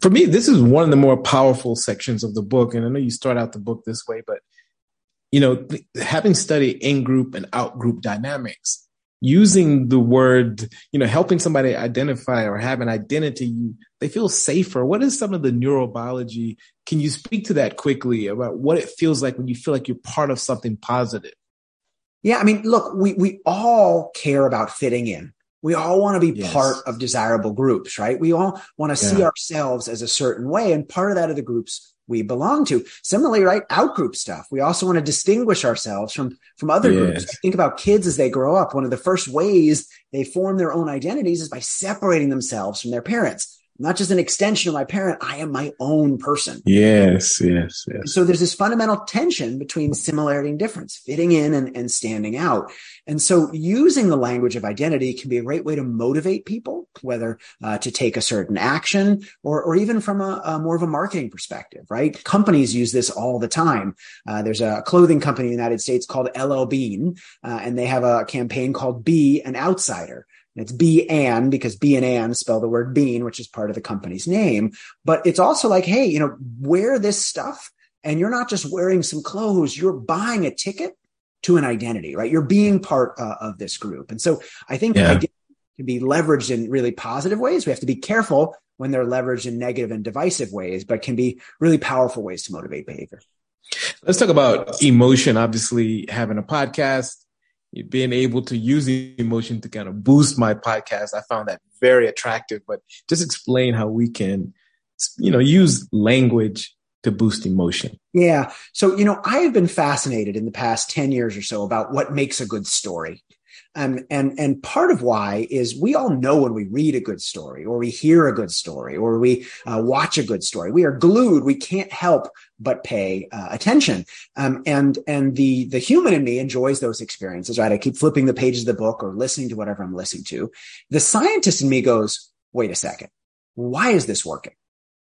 For 0.00 0.10
me, 0.10 0.24
this 0.24 0.48
is 0.48 0.60
one 0.60 0.84
of 0.84 0.90
the 0.90 0.96
more 0.96 1.16
powerful 1.16 1.76
sections 1.76 2.24
of 2.24 2.34
the 2.34 2.42
book. 2.42 2.74
And 2.74 2.84
I 2.84 2.88
know 2.88 2.98
you 2.98 3.10
start 3.10 3.36
out 3.36 3.52
the 3.52 3.58
book 3.58 3.82
this 3.84 4.06
way, 4.06 4.22
but 4.26 4.38
you 5.30 5.40
know, 5.40 5.66
having 6.00 6.34
studied 6.34 6.82
in 6.82 7.04
group 7.04 7.34
and 7.34 7.48
out 7.52 7.78
group 7.78 8.02
dynamics, 8.02 8.86
using 9.22 9.88
the 9.88 10.00
word, 10.00 10.68
you 10.90 10.98
know, 10.98 11.06
helping 11.06 11.38
somebody 11.38 11.76
identify 11.76 12.44
or 12.44 12.58
have 12.58 12.80
an 12.80 12.88
identity, 12.88 13.72
they 14.00 14.08
feel 14.08 14.28
safer. 14.28 14.84
What 14.84 15.02
is 15.02 15.16
some 15.16 15.32
of 15.32 15.42
the 15.42 15.52
neurobiology? 15.52 16.56
Can 16.86 16.98
you 16.98 17.08
speak 17.08 17.46
to 17.46 17.54
that 17.54 17.76
quickly 17.76 18.26
about 18.26 18.58
what 18.58 18.78
it 18.78 18.90
feels 18.90 19.22
like 19.22 19.38
when 19.38 19.46
you 19.46 19.54
feel 19.54 19.72
like 19.72 19.86
you're 19.86 19.96
part 20.02 20.32
of 20.32 20.40
something 20.40 20.76
positive? 20.76 21.34
Yeah. 22.24 22.38
I 22.38 22.44
mean, 22.44 22.62
look, 22.62 22.94
we, 22.94 23.14
we 23.14 23.40
all 23.46 24.10
care 24.10 24.44
about 24.44 24.70
fitting 24.70 25.06
in. 25.06 25.32
We 25.62 25.74
all 25.74 26.00
want 26.00 26.20
to 26.20 26.32
be 26.32 26.38
yes. 26.38 26.52
part 26.52 26.76
of 26.86 26.98
desirable 26.98 27.52
groups, 27.52 27.98
right? 27.98 28.18
We 28.18 28.32
all 28.32 28.60
want 28.76 28.96
to 28.96 29.04
yeah. 29.04 29.12
see 29.12 29.22
ourselves 29.22 29.88
as 29.88 30.02
a 30.02 30.08
certain 30.08 30.48
way. 30.48 30.72
And 30.72 30.88
part 30.88 31.10
of 31.10 31.16
that 31.16 31.30
are 31.30 31.34
the 31.34 31.42
groups 31.42 31.94
we 32.08 32.22
belong 32.22 32.64
to. 32.66 32.84
Similarly, 33.02 33.42
right? 33.44 33.66
Outgroup 33.68 34.16
stuff. 34.16 34.48
We 34.50 34.60
also 34.60 34.86
want 34.86 34.96
to 34.98 35.04
distinguish 35.04 35.64
ourselves 35.64 36.12
from, 36.12 36.36
from 36.56 36.70
other 36.70 36.90
yes. 36.90 37.00
groups. 37.00 37.38
Think 37.38 37.54
about 37.54 37.78
kids 37.78 38.06
as 38.06 38.16
they 38.16 38.28
grow 38.28 38.56
up. 38.56 38.74
One 38.74 38.84
of 38.84 38.90
the 38.90 38.96
first 38.96 39.28
ways 39.28 39.88
they 40.12 40.24
form 40.24 40.58
their 40.58 40.72
own 40.72 40.88
identities 40.88 41.40
is 41.40 41.48
by 41.48 41.60
separating 41.60 42.28
themselves 42.28 42.80
from 42.80 42.90
their 42.90 43.02
parents. 43.02 43.61
Not 43.78 43.96
just 43.96 44.10
an 44.10 44.18
extension 44.18 44.68
of 44.68 44.74
my 44.74 44.84
parent. 44.84 45.18
I 45.22 45.38
am 45.38 45.50
my 45.50 45.72
own 45.80 46.18
person. 46.18 46.62
Yes, 46.66 47.40
yes, 47.40 47.84
yes. 47.88 48.12
So 48.12 48.24
there's 48.24 48.40
this 48.40 48.54
fundamental 48.54 48.98
tension 48.98 49.58
between 49.58 49.94
similarity 49.94 50.50
and 50.50 50.58
difference, 50.58 50.96
fitting 50.96 51.32
in 51.32 51.54
and, 51.54 51.76
and 51.76 51.90
standing 51.90 52.36
out. 52.36 52.70
And 53.06 53.20
so 53.20 53.52
using 53.52 54.08
the 54.08 54.16
language 54.16 54.56
of 54.56 54.64
identity 54.64 55.14
can 55.14 55.28
be 55.30 55.38
a 55.38 55.42
great 55.42 55.64
way 55.64 55.74
to 55.74 55.82
motivate 55.82 56.44
people, 56.44 56.88
whether 57.00 57.38
uh, 57.62 57.78
to 57.78 57.90
take 57.90 58.16
a 58.16 58.20
certain 58.20 58.56
action 58.56 59.22
or, 59.42 59.62
or 59.62 59.74
even 59.76 60.00
from 60.00 60.20
a, 60.20 60.40
a, 60.44 60.58
more 60.58 60.76
of 60.76 60.82
a 60.82 60.86
marketing 60.86 61.30
perspective, 61.30 61.86
right? 61.90 62.22
Companies 62.24 62.74
use 62.74 62.92
this 62.92 63.10
all 63.10 63.38
the 63.38 63.48
time. 63.48 63.96
Uh, 64.26 64.42
there's 64.42 64.60
a 64.60 64.82
clothing 64.86 65.20
company 65.20 65.48
in 65.48 65.52
the 65.52 65.62
United 65.62 65.80
States 65.80 66.06
called 66.06 66.28
LL 66.38 66.64
Bean, 66.64 67.16
uh, 67.42 67.60
and 67.62 67.78
they 67.78 67.86
have 67.86 68.04
a 68.04 68.24
campaign 68.24 68.72
called 68.72 69.04
Be 69.04 69.42
an 69.42 69.56
Outsider. 69.56 70.26
And 70.54 70.62
it's 70.62 70.72
B 70.72 71.08
and 71.08 71.50
because 71.50 71.76
B 71.76 71.96
and 71.96 72.04
Ann 72.04 72.34
spell 72.34 72.60
the 72.60 72.68
word 72.68 72.94
bean, 72.94 73.24
which 73.24 73.40
is 73.40 73.48
part 73.48 73.70
of 73.70 73.74
the 73.74 73.80
company's 73.80 74.28
name. 74.28 74.72
But 75.04 75.26
it's 75.26 75.38
also 75.38 75.68
like, 75.68 75.84
hey, 75.84 76.06
you 76.06 76.18
know, 76.18 76.36
wear 76.60 76.98
this 76.98 77.24
stuff 77.24 77.70
and 78.04 78.18
you're 78.20 78.30
not 78.30 78.50
just 78.50 78.70
wearing 78.70 79.02
some 79.02 79.22
clothes, 79.22 79.76
you're 79.76 79.92
buying 79.92 80.44
a 80.44 80.54
ticket 80.54 80.96
to 81.44 81.56
an 81.56 81.64
identity, 81.64 82.14
right? 82.14 82.30
You're 82.30 82.42
being 82.42 82.80
part 82.80 83.18
uh, 83.18 83.36
of 83.40 83.58
this 83.58 83.76
group. 83.76 84.10
And 84.10 84.20
so 84.20 84.42
I 84.68 84.76
think 84.76 84.96
yeah. 84.96 85.10
identity 85.10 85.32
can 85.76 85.86
be 85.86 86.00
leveraged 86.00 86.50
in 86.50 86.70
really 86.70 86.92
positive 86.92 87.38
ways. 87.38 87.66
We 87.66 87.70
have 87.70 87.80
to 87.80 87.86
be 87.86 87.96
careful 87.96 88.54
when 88.76 88.90
they're 88.90 89.06
leveraged 89.06 89.46
in 89.46 89.58
negative 89.58 89.90
and 89.90 90.04
divisive 90.04 90.52
ways, 90.52 90.84
but 90.84 91.02
can 91.02 91.16
be 91.16 91.40
really 91.60 91.78
powerful 91.78 92.22
ways 92.22 92.44
to 92.44 92.52
motivate 92.52 92.86
behavior. 92.86 93.20
Let's 94.02 94.18
talk 94.18 94.28
about 94.28 94.82
emotion. 94.82 95.36
Obviously, 95.36 96.06
having 96.08 96.38
a 96.38 96.42
podcast, 96.42 97.24
being 97.88 98.12
able 98.12 98.42
to 98.42 98.56
use 98.56 98.88
emotion 98.88 99.60
to 99.62 99.68
kind 99.68 99.88
of 99.88 100.04
boost 100.04 100.38
my 100.38 100.54
podcast. 100.54 101.14
I 101.14 101.22
found 101.28 101.48
that 101.48 101.60
very 101.80 102.06
attractive, 102.06 102.62
but 102.66 102.80
just 103.08 103.24
explain 103.24 103.74
how 103.74 103.88
we 103.88 104.08
can, 104.08 104.52
you 105.18 105.30
know, 105.30 105.38
use 105.38 105.88
language 105.92 106.74
to 107.02 107.10
boost 107.10 107.46
emotion. 107.46 107.98
Yeah. 108.12 108.52
So, 108.72 108.96
you 108.96 109.04
know, 109.04 109.20
I 109.24 109.38
have 109.38 109.52
been 109.52 109.66
fascinated 109.66 110.36
in 110.36 110.44
the 110.44 110.52
past 110.52 110.90
10 110.90 111.12
years 111.12 111.36
or 111.36 111.42
so 111.42 111.64
about 111.64 111.92
what 111.92 112.12
makes 112.12 112.40
a 112.40 112.46
good 112.46 112.66
story. 112.66 113.22
Um, 113.74 114.00
and 114.10 114.38
and 114.38 114.62
part 114.62 114.90
of 114.90 115.00
why 115.00 115.46
is 115.50 115.78
we 115.78 115.94
all 115.94 116.10
know 116.10 116.42
when 116.42 116.52
we 116.52 116.64
read 116.64 116.94
a 116.94 117.00
good 117.00 117.22
story 117.22 117.64
or 117.64 117.78
we 117.78 117.88
hear 117.88 118.26
a 118.26 118.34
good 118.34 118.50
story 118.50 118.96
or 118.96 119.18
we 119.18 119.46
uh, 119.66 119.80
watch 119.82 120.18
a 120.18 120.22
good 120.22 120.44
story. 120.44 120.70
We 120.70 120.84
are 120.84 120.92
glued. 120.92 121.44
We 121.44 121.54
can't 121.54 121.90
help 121.90 122.28
but 122.60 122.84
pay 122.84 123.28
uh, 123.32 123.48
attention. 123.50 124.04
Um, 124.36 124.62
and 124.66 124.98
and 125.06 125.36
the 125.36 125.64
the 125.66 125.78
human 125.78 126.12
in 126.12 126.22
me 126.22 126.38
enjoys 126.38 126.80
those 126.80 127.00
experiences 127.00 127.58
right? 127.58 127.72
I 127.72 127.78
keep 127.78 127.96
flipping 127.96 128.26
the 128.26 128.34
pages 128.34 128.62
of 128.62 128.66
the 128.66 128.82
book 128.82 129.02
or 129.02 129.14
listening 129.14 129.48
to 129.48 129.56
whatever 129.56 129.82
I'm 129.82 129.94
listening 129.94 130.24
to. 130.24 130.50
The 130.90 131.00
scientist 131.00 131.62
in 131.62 131.68
me 131.68 131.80
goes 131.80 132.30
wait 132.52 132.70
a 132.70 132.74
second. 132.74 133.08
Why 133.54 133.90
is 133.90 134.04
this 134.04 134.24
working 134.24 134.54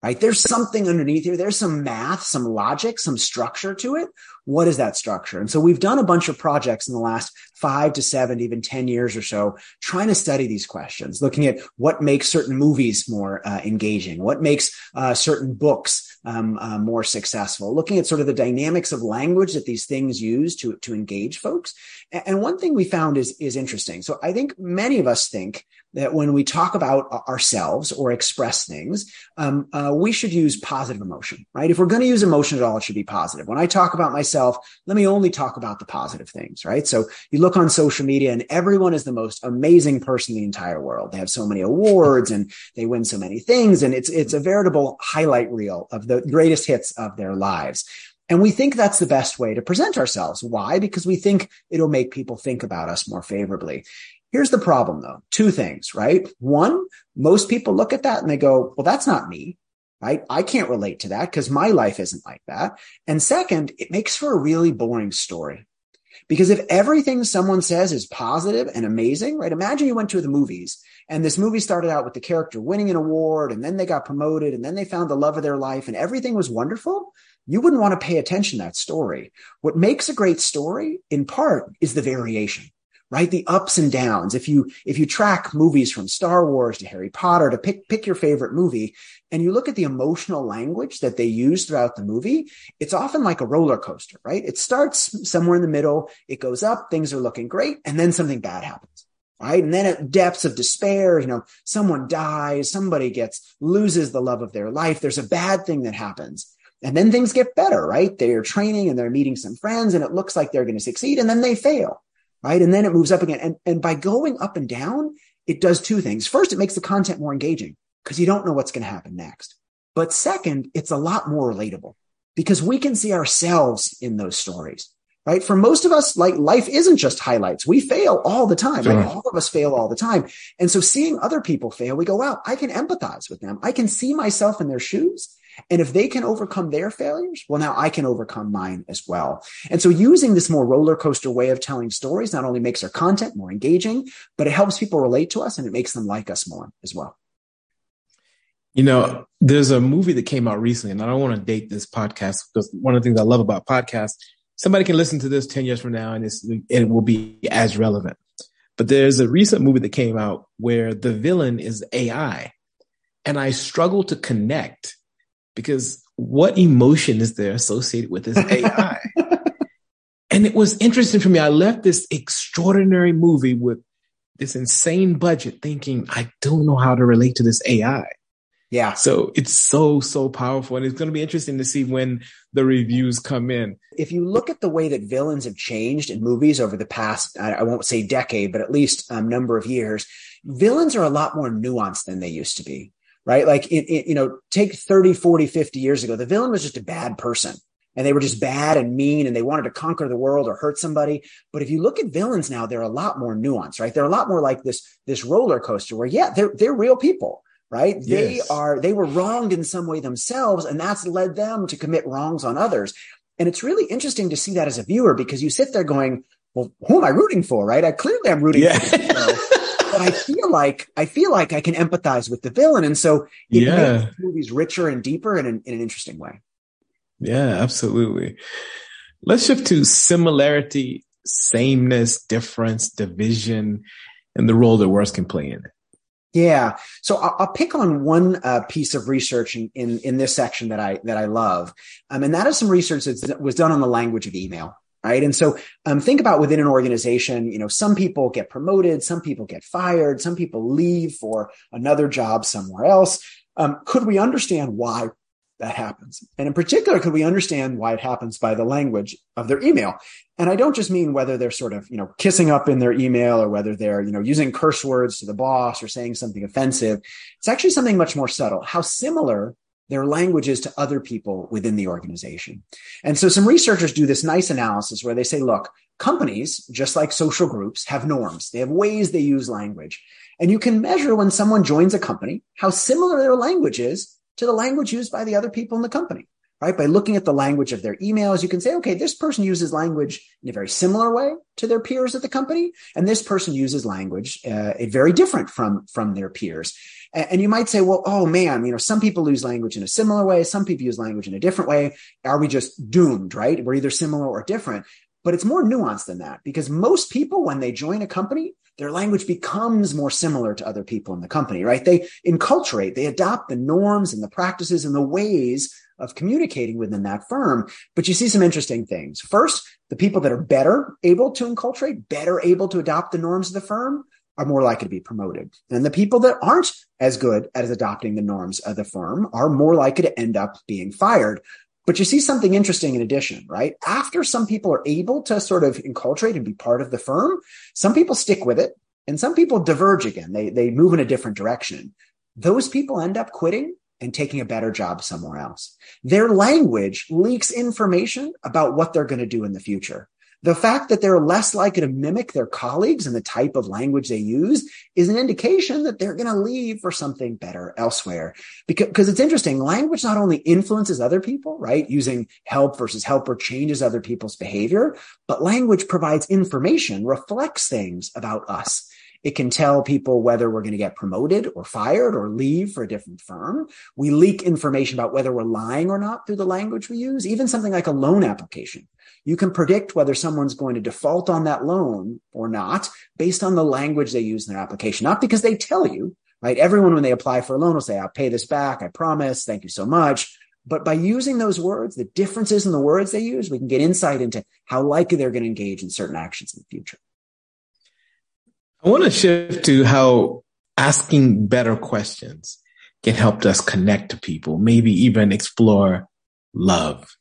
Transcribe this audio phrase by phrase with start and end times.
[0.02, 0.20] right?
[0.20, 1.36] There's something underneath here.
[1.36, 4.08] There's some math, some logic, some structure to it.
[4.46, 5.40] What is that structure?
[5.40, 8.62] And so we've done a bunch of projects in the last five to seven, even
[8.62, 13.10] 10 years or so, trying to study these questions, looking at what makes certain movies
[13.10, 18.22] more uh, engaging, what makes uh, certain books um, uh, more successful, looking at sort
[18.22, 21.74] of the dynamics of language that these things use to, to engage folks.
[22.12, 24.02] And one thing we found is, is interesting.
[24.02, 28.66] So I think many of us think that when we talk about ourselves or express
[28.66, 31.72] things, um, uh, we should use positive emotion, right?
[31.72, 33.48] If we're going to use emotion at all, it should be positive.
[33.48, 36.86] When I talk about myself, let me only talk about the positive things, right?
[36.86, 40.46] So you look on social media and everyone is the most amazing person in the
[40.46, 41.12] entire world.
[41.12, 43.82] They have so many awards and they win so many things.
[43.82, 47.86] And it's, it's a veritable highlight reel of the greatest hits of their lives.
[48.30, 50.44] And we think that's the best way to present ourselves.
[50.44, 50.78] Why?
[50.78, 53.86] Because we think it'll make people think about us more favorably.
[54.32, 55.24] Here's the problem though.
[55.32, 56.30] Two things, right?
[56.40, 59.58] One, most people look at that and they go, well, that's not me,
[60.00, 60.24] right?
[60.30, 62.80] I can't relate to that because my life isn't like that.
[63.08, 65.66] And second, it makes for a really boring story.
[66.28, 69.52] Because if everything someone says is positive and amazing, right?
[69.52, 72.92] Imagine you went to the movies and this movie started out with the character winning
[72.92, 75.58] an award and then they got promoted and then they found the love of their
[75.58, 77.14] life and everything was wonderful.
[77.50, 79.32] You wouldn't want to pay attention to that story.
[79.62, 82.70] What makes a great story in part is the variation
[83.12, 83.32] right?
[83.32, 84.36] The ups and downs.
[84.36, 88.06] If you, if you track movies from Star Wars to Harry Potter to pick, pick
[88.06, 88.96] your favorite movie
[89.32, 93.24] and you look at the emotional language that they use throughout the movie, it's often
[93.24, 94.44] like a roller coaster, right?
[94.46, 96.10] It starts somewhere in the middle.
[96.28, 96.90] It goes up.
[96.92, 97.78] Things are looking great.
[97.86, 99.06] And then something bad happens.
[99.42, 99.64] Right.
[99.64, 104.42] And then at depths of despair, you know, someone dies, somebody gets, loses the love
[104.42, 105.00] of their life.
[105.00, 106.54] There's a bad thing that happens.
[106.82, 108.18] And then things get better, right?
[108.18, 111.20] They're training and they're meeting some friends and it looks like they're going to succeed
[111.20, 112.02] and then they fail
[112.44, 112.62] right?
[112.62, 113.40] And then it moves up again.
[113.40, 115.16] And, and by going up and down,
[115.48, 116.28] it does two things.
[116.28, 119.16] First, it makes the content more engaging because you don't know what's going to happen
[119.16, 119.56] next.
[119.96, 121.96] But second, it's a lot more relatable
[122.36, 124.90] because we can see ourselves in those stories,
[125.26, 125.44] right?
[125.44, 127.68] For most of us, like life isn't just highlights.
[127.68, 128.84] We fail all the time.
[128.84, 128.96] Sure.
[128.96, 129.06] Right?
[129.06, 130.30] All of us fail all the time.
[130.60, 133.60] And so seeing other people fail, we go, wow, I can empathize with them.
[133.62, 135.36] I can see myself in their shoes.
[135.70, 139.44] And if they can overcome their failures, well, now I can overcome mine as well.
[139.70, 142.90] And so using this more roller coaster way of telling stories not only makes our
[142.90, 146.30] content more engaging, but it helps people relate to us and it makes them like
[146.30, 147.18] us more as well.
[148.74, 151.70] You know, there's a movie that came out recently, and I don't want to date
[151.70, 154.16] this podcast because one of the things I love about podcasts,
[154.56, 156.30] somebody can listen to this 10 years from now and,
[156.70, 158.18] it will be as relevant.
[158.78, 162.54] But there's a recent movie that came out where the villain is AI.
[163.26, 164.96] And I struggle to connect
[165.60, 168.98] because what emotion is there associated with this AI?
[170.32, 171.38] and it was interesting for me.
[171.38, 173.80] I left this extraordinary movie with
[174.38, 178.06] this insane budget thinking, I don't know how to relate to this AI.
[178.72, 178.94] Yeah.
[178.94, 180.78] So it's so, so powerful.
[180.78, 182.22] And it's going to be interesting to see when
[182.54, 183.76] the reviews come in.
[183.98, 187.38] If you look at the way that villains have changed in movies over the past,
[187.38, 190.08] I won't say decade, but at least a number of years,
[190.46, 192.94] villains are a lot more nuanced than they used to be
[193.26, 193.46] right?
[193.46, 196.78] Like, it, it, you know, take 30, 40, 50 years ago, the villain was just
[196.78, 197.56] a bad person
[197.96, 200.56] and they were just bad and mean and they wanted to conquer the world or
[200.56, 201.24] hurt somebody.
[201.52, 203.94] But if you look at villains now, they're a lot more nuanced, right?
[203.94, 207.44] They're a lot more like this, this roller coaster where, yeah, they're, they're real people.
[207.72, 207.98] right?
[208.00, 208.08] Yes.
[208.08, 212.08] They are, they were wronged in some way themselves, and that's led them to commit
[212.08, 212.94] wrongs on others.
[213.38, 216.24] And it's really interesting to see that as a viewer because you sit there going,
[216.56, 217.66] well, who am I rooting for?
[217.66, 217.86] Right.
[217.86, 218.80] I clearly am rooting Yeah.
[218.80, 218.98] for
[220.00, 222.84] but I feel like, I feel like I can empathize with the villain.
[222.84, 223.98] And so it Yeah.
[224.06, 226.42] makes movies richer and deeper in an, in an interesting way.
[227.20, 228.38] Yeah, absolutely.
[229.24, 233.84] Let's shift to similarity, sameness, difference, division,
[234.36, 235.72] and the role that words can play in it.
[236.32, 236.78] Yeah.
[237.02, 240.70] So I'll, I'll pick on one uh, piece of research in, in, in this section
[240.70, 241.74] that I that I love,
[242.12, 244.76] um, and that is some research that was done on the language of email.
[245.02, 245.24] Right.
[245.24, 249.22] And so um, think about within an organization, you know, some people get promoted, some
[249.22, 253.24] people get fired, some people leave for another job somewhere else.
[253.56, 255.08] Um, could we understand why
[255.60, 256.28] that happens?
[256.38, 259.96] And in particular, could we understand why it happens by the language of their email?
[260.38, 262.94] And I don't just mean whether they're sort of, you know, kissing up in their
[262.94, 266.44] email or whether they're, you know, using curse words to the boss or saying something
[266.44, 267.00] offensive.
[267.38, 268.62] It's actually something much more subtle.
[268.64, 269.56] How similar
[269.90, 272.64] their language is to other people within the organization.
[273.04, 277.12] And so some researchers do this nice analysis where they say, look, companies, just like
[277.12, 278.52] social groups, have norms.
[278.52, 280.04] They have ways they use language.
[280.40, 284.46] And you can measure when someone joins a company, how similar their language is to
[284.46, 286.28] the language used by the other people in the company,
[286.62, 286.78] right?
[286.78, 289.72] By looking at the language of their emails, you can say, okay, this person uses
[289.72, 292.74] language in a very similar way to their peers at the company.
[292.96, 296.78] And this person uses language uh, very different from, from their peers.
[297.14, 299.84] And, and you might say, well, oh man, you know, some people use language in
[299.84, 300.44] a similar way.
[300.44, 301.96] Some people use language in a different way.
[302.26, 303.64] Are we just doomed, right?
[303.64, 304.86] We're either similar or different.
[305.24, 308.92] But it's more nuanced than that because most people, when they join a company, their
[308.92, 311.84] language becomes more similar to other people in the company, right?
[311.84, 317.04] They enculturate, they adopt the norms and the practices and the ways of communicating within
[317.04, 317.70] that firm.
[317.96, 319.20] But you see some interesting things.
[319.20, 323.50] First, the people that are better able to enculturate, better able to adopt the norms
[323.50, 324.06] of the firm
[324.38, 325.54] are more likely to be promoted.
[325.70, 329.50] And the people that aren't as good at adopting the norms of the firm are
[329.50, 331.42] more likely to end up being fired.
[331.90, 333.74] But you see something interesting in addition, right?
[333.84, 337.40] After some people are able to sort of enculturate and be part of the firm,
[337.74, 338.74] some people stick with it
[339.08, 340.32] and some people diverge again.
[340.32, 341.96] They, they move in a different direction.
[342.36, 345.76] Those people end up quitting and taking a better job somewhere else.
[346.04, 350.10] Their language leaks information about what they're going to do in the future.
[350.42, 354.08] The fact that they're less likely to mimic their colleagues and the type of language
[354.08, 358.34] they use is an indication that they're going to leave for something better elsewhere.
[358.66, 359.60] Because, it's interesting.
[359.60, 361.90] Language not only influences other people, right?
[361.90, 364.96] Using help versus helper changes other people's behavior,
[365.28, 368.90] but language provides information, reflects things about us.
[369.22, 372.84] It can tell people whether we're going to get promoted or fired or leave for
[372.84, 373.68] a different firm.
[373.98, 377.50] We leak information about whether we're lying or not through the language we use, even
[377.50, 378.88] something like a loan application.
[379.26, 383.56] You can predict whether someone's going to default on that loan or not based on
[383.56, 386.58] the language they use in their application, not because they tell you, right?
[386.58, 388.82] Everyone, when they apply for a loan will say, I'll pay this back.
[388.82, 389.46] I promise.
[389.46, 390.36] Thank you so much.
[390.66, 393.82] But by using those words, the differences in the words they use, we can get
[393.82, 396.98] insight into how likely they're going to engage in certain actions in the future.
[398.84, 400.44] I want to shift to how
[400.78, 402.60] asking better questions
[403.04, 406.08] can help us connect to people, maybe even explore
[406.54, 407.16] love.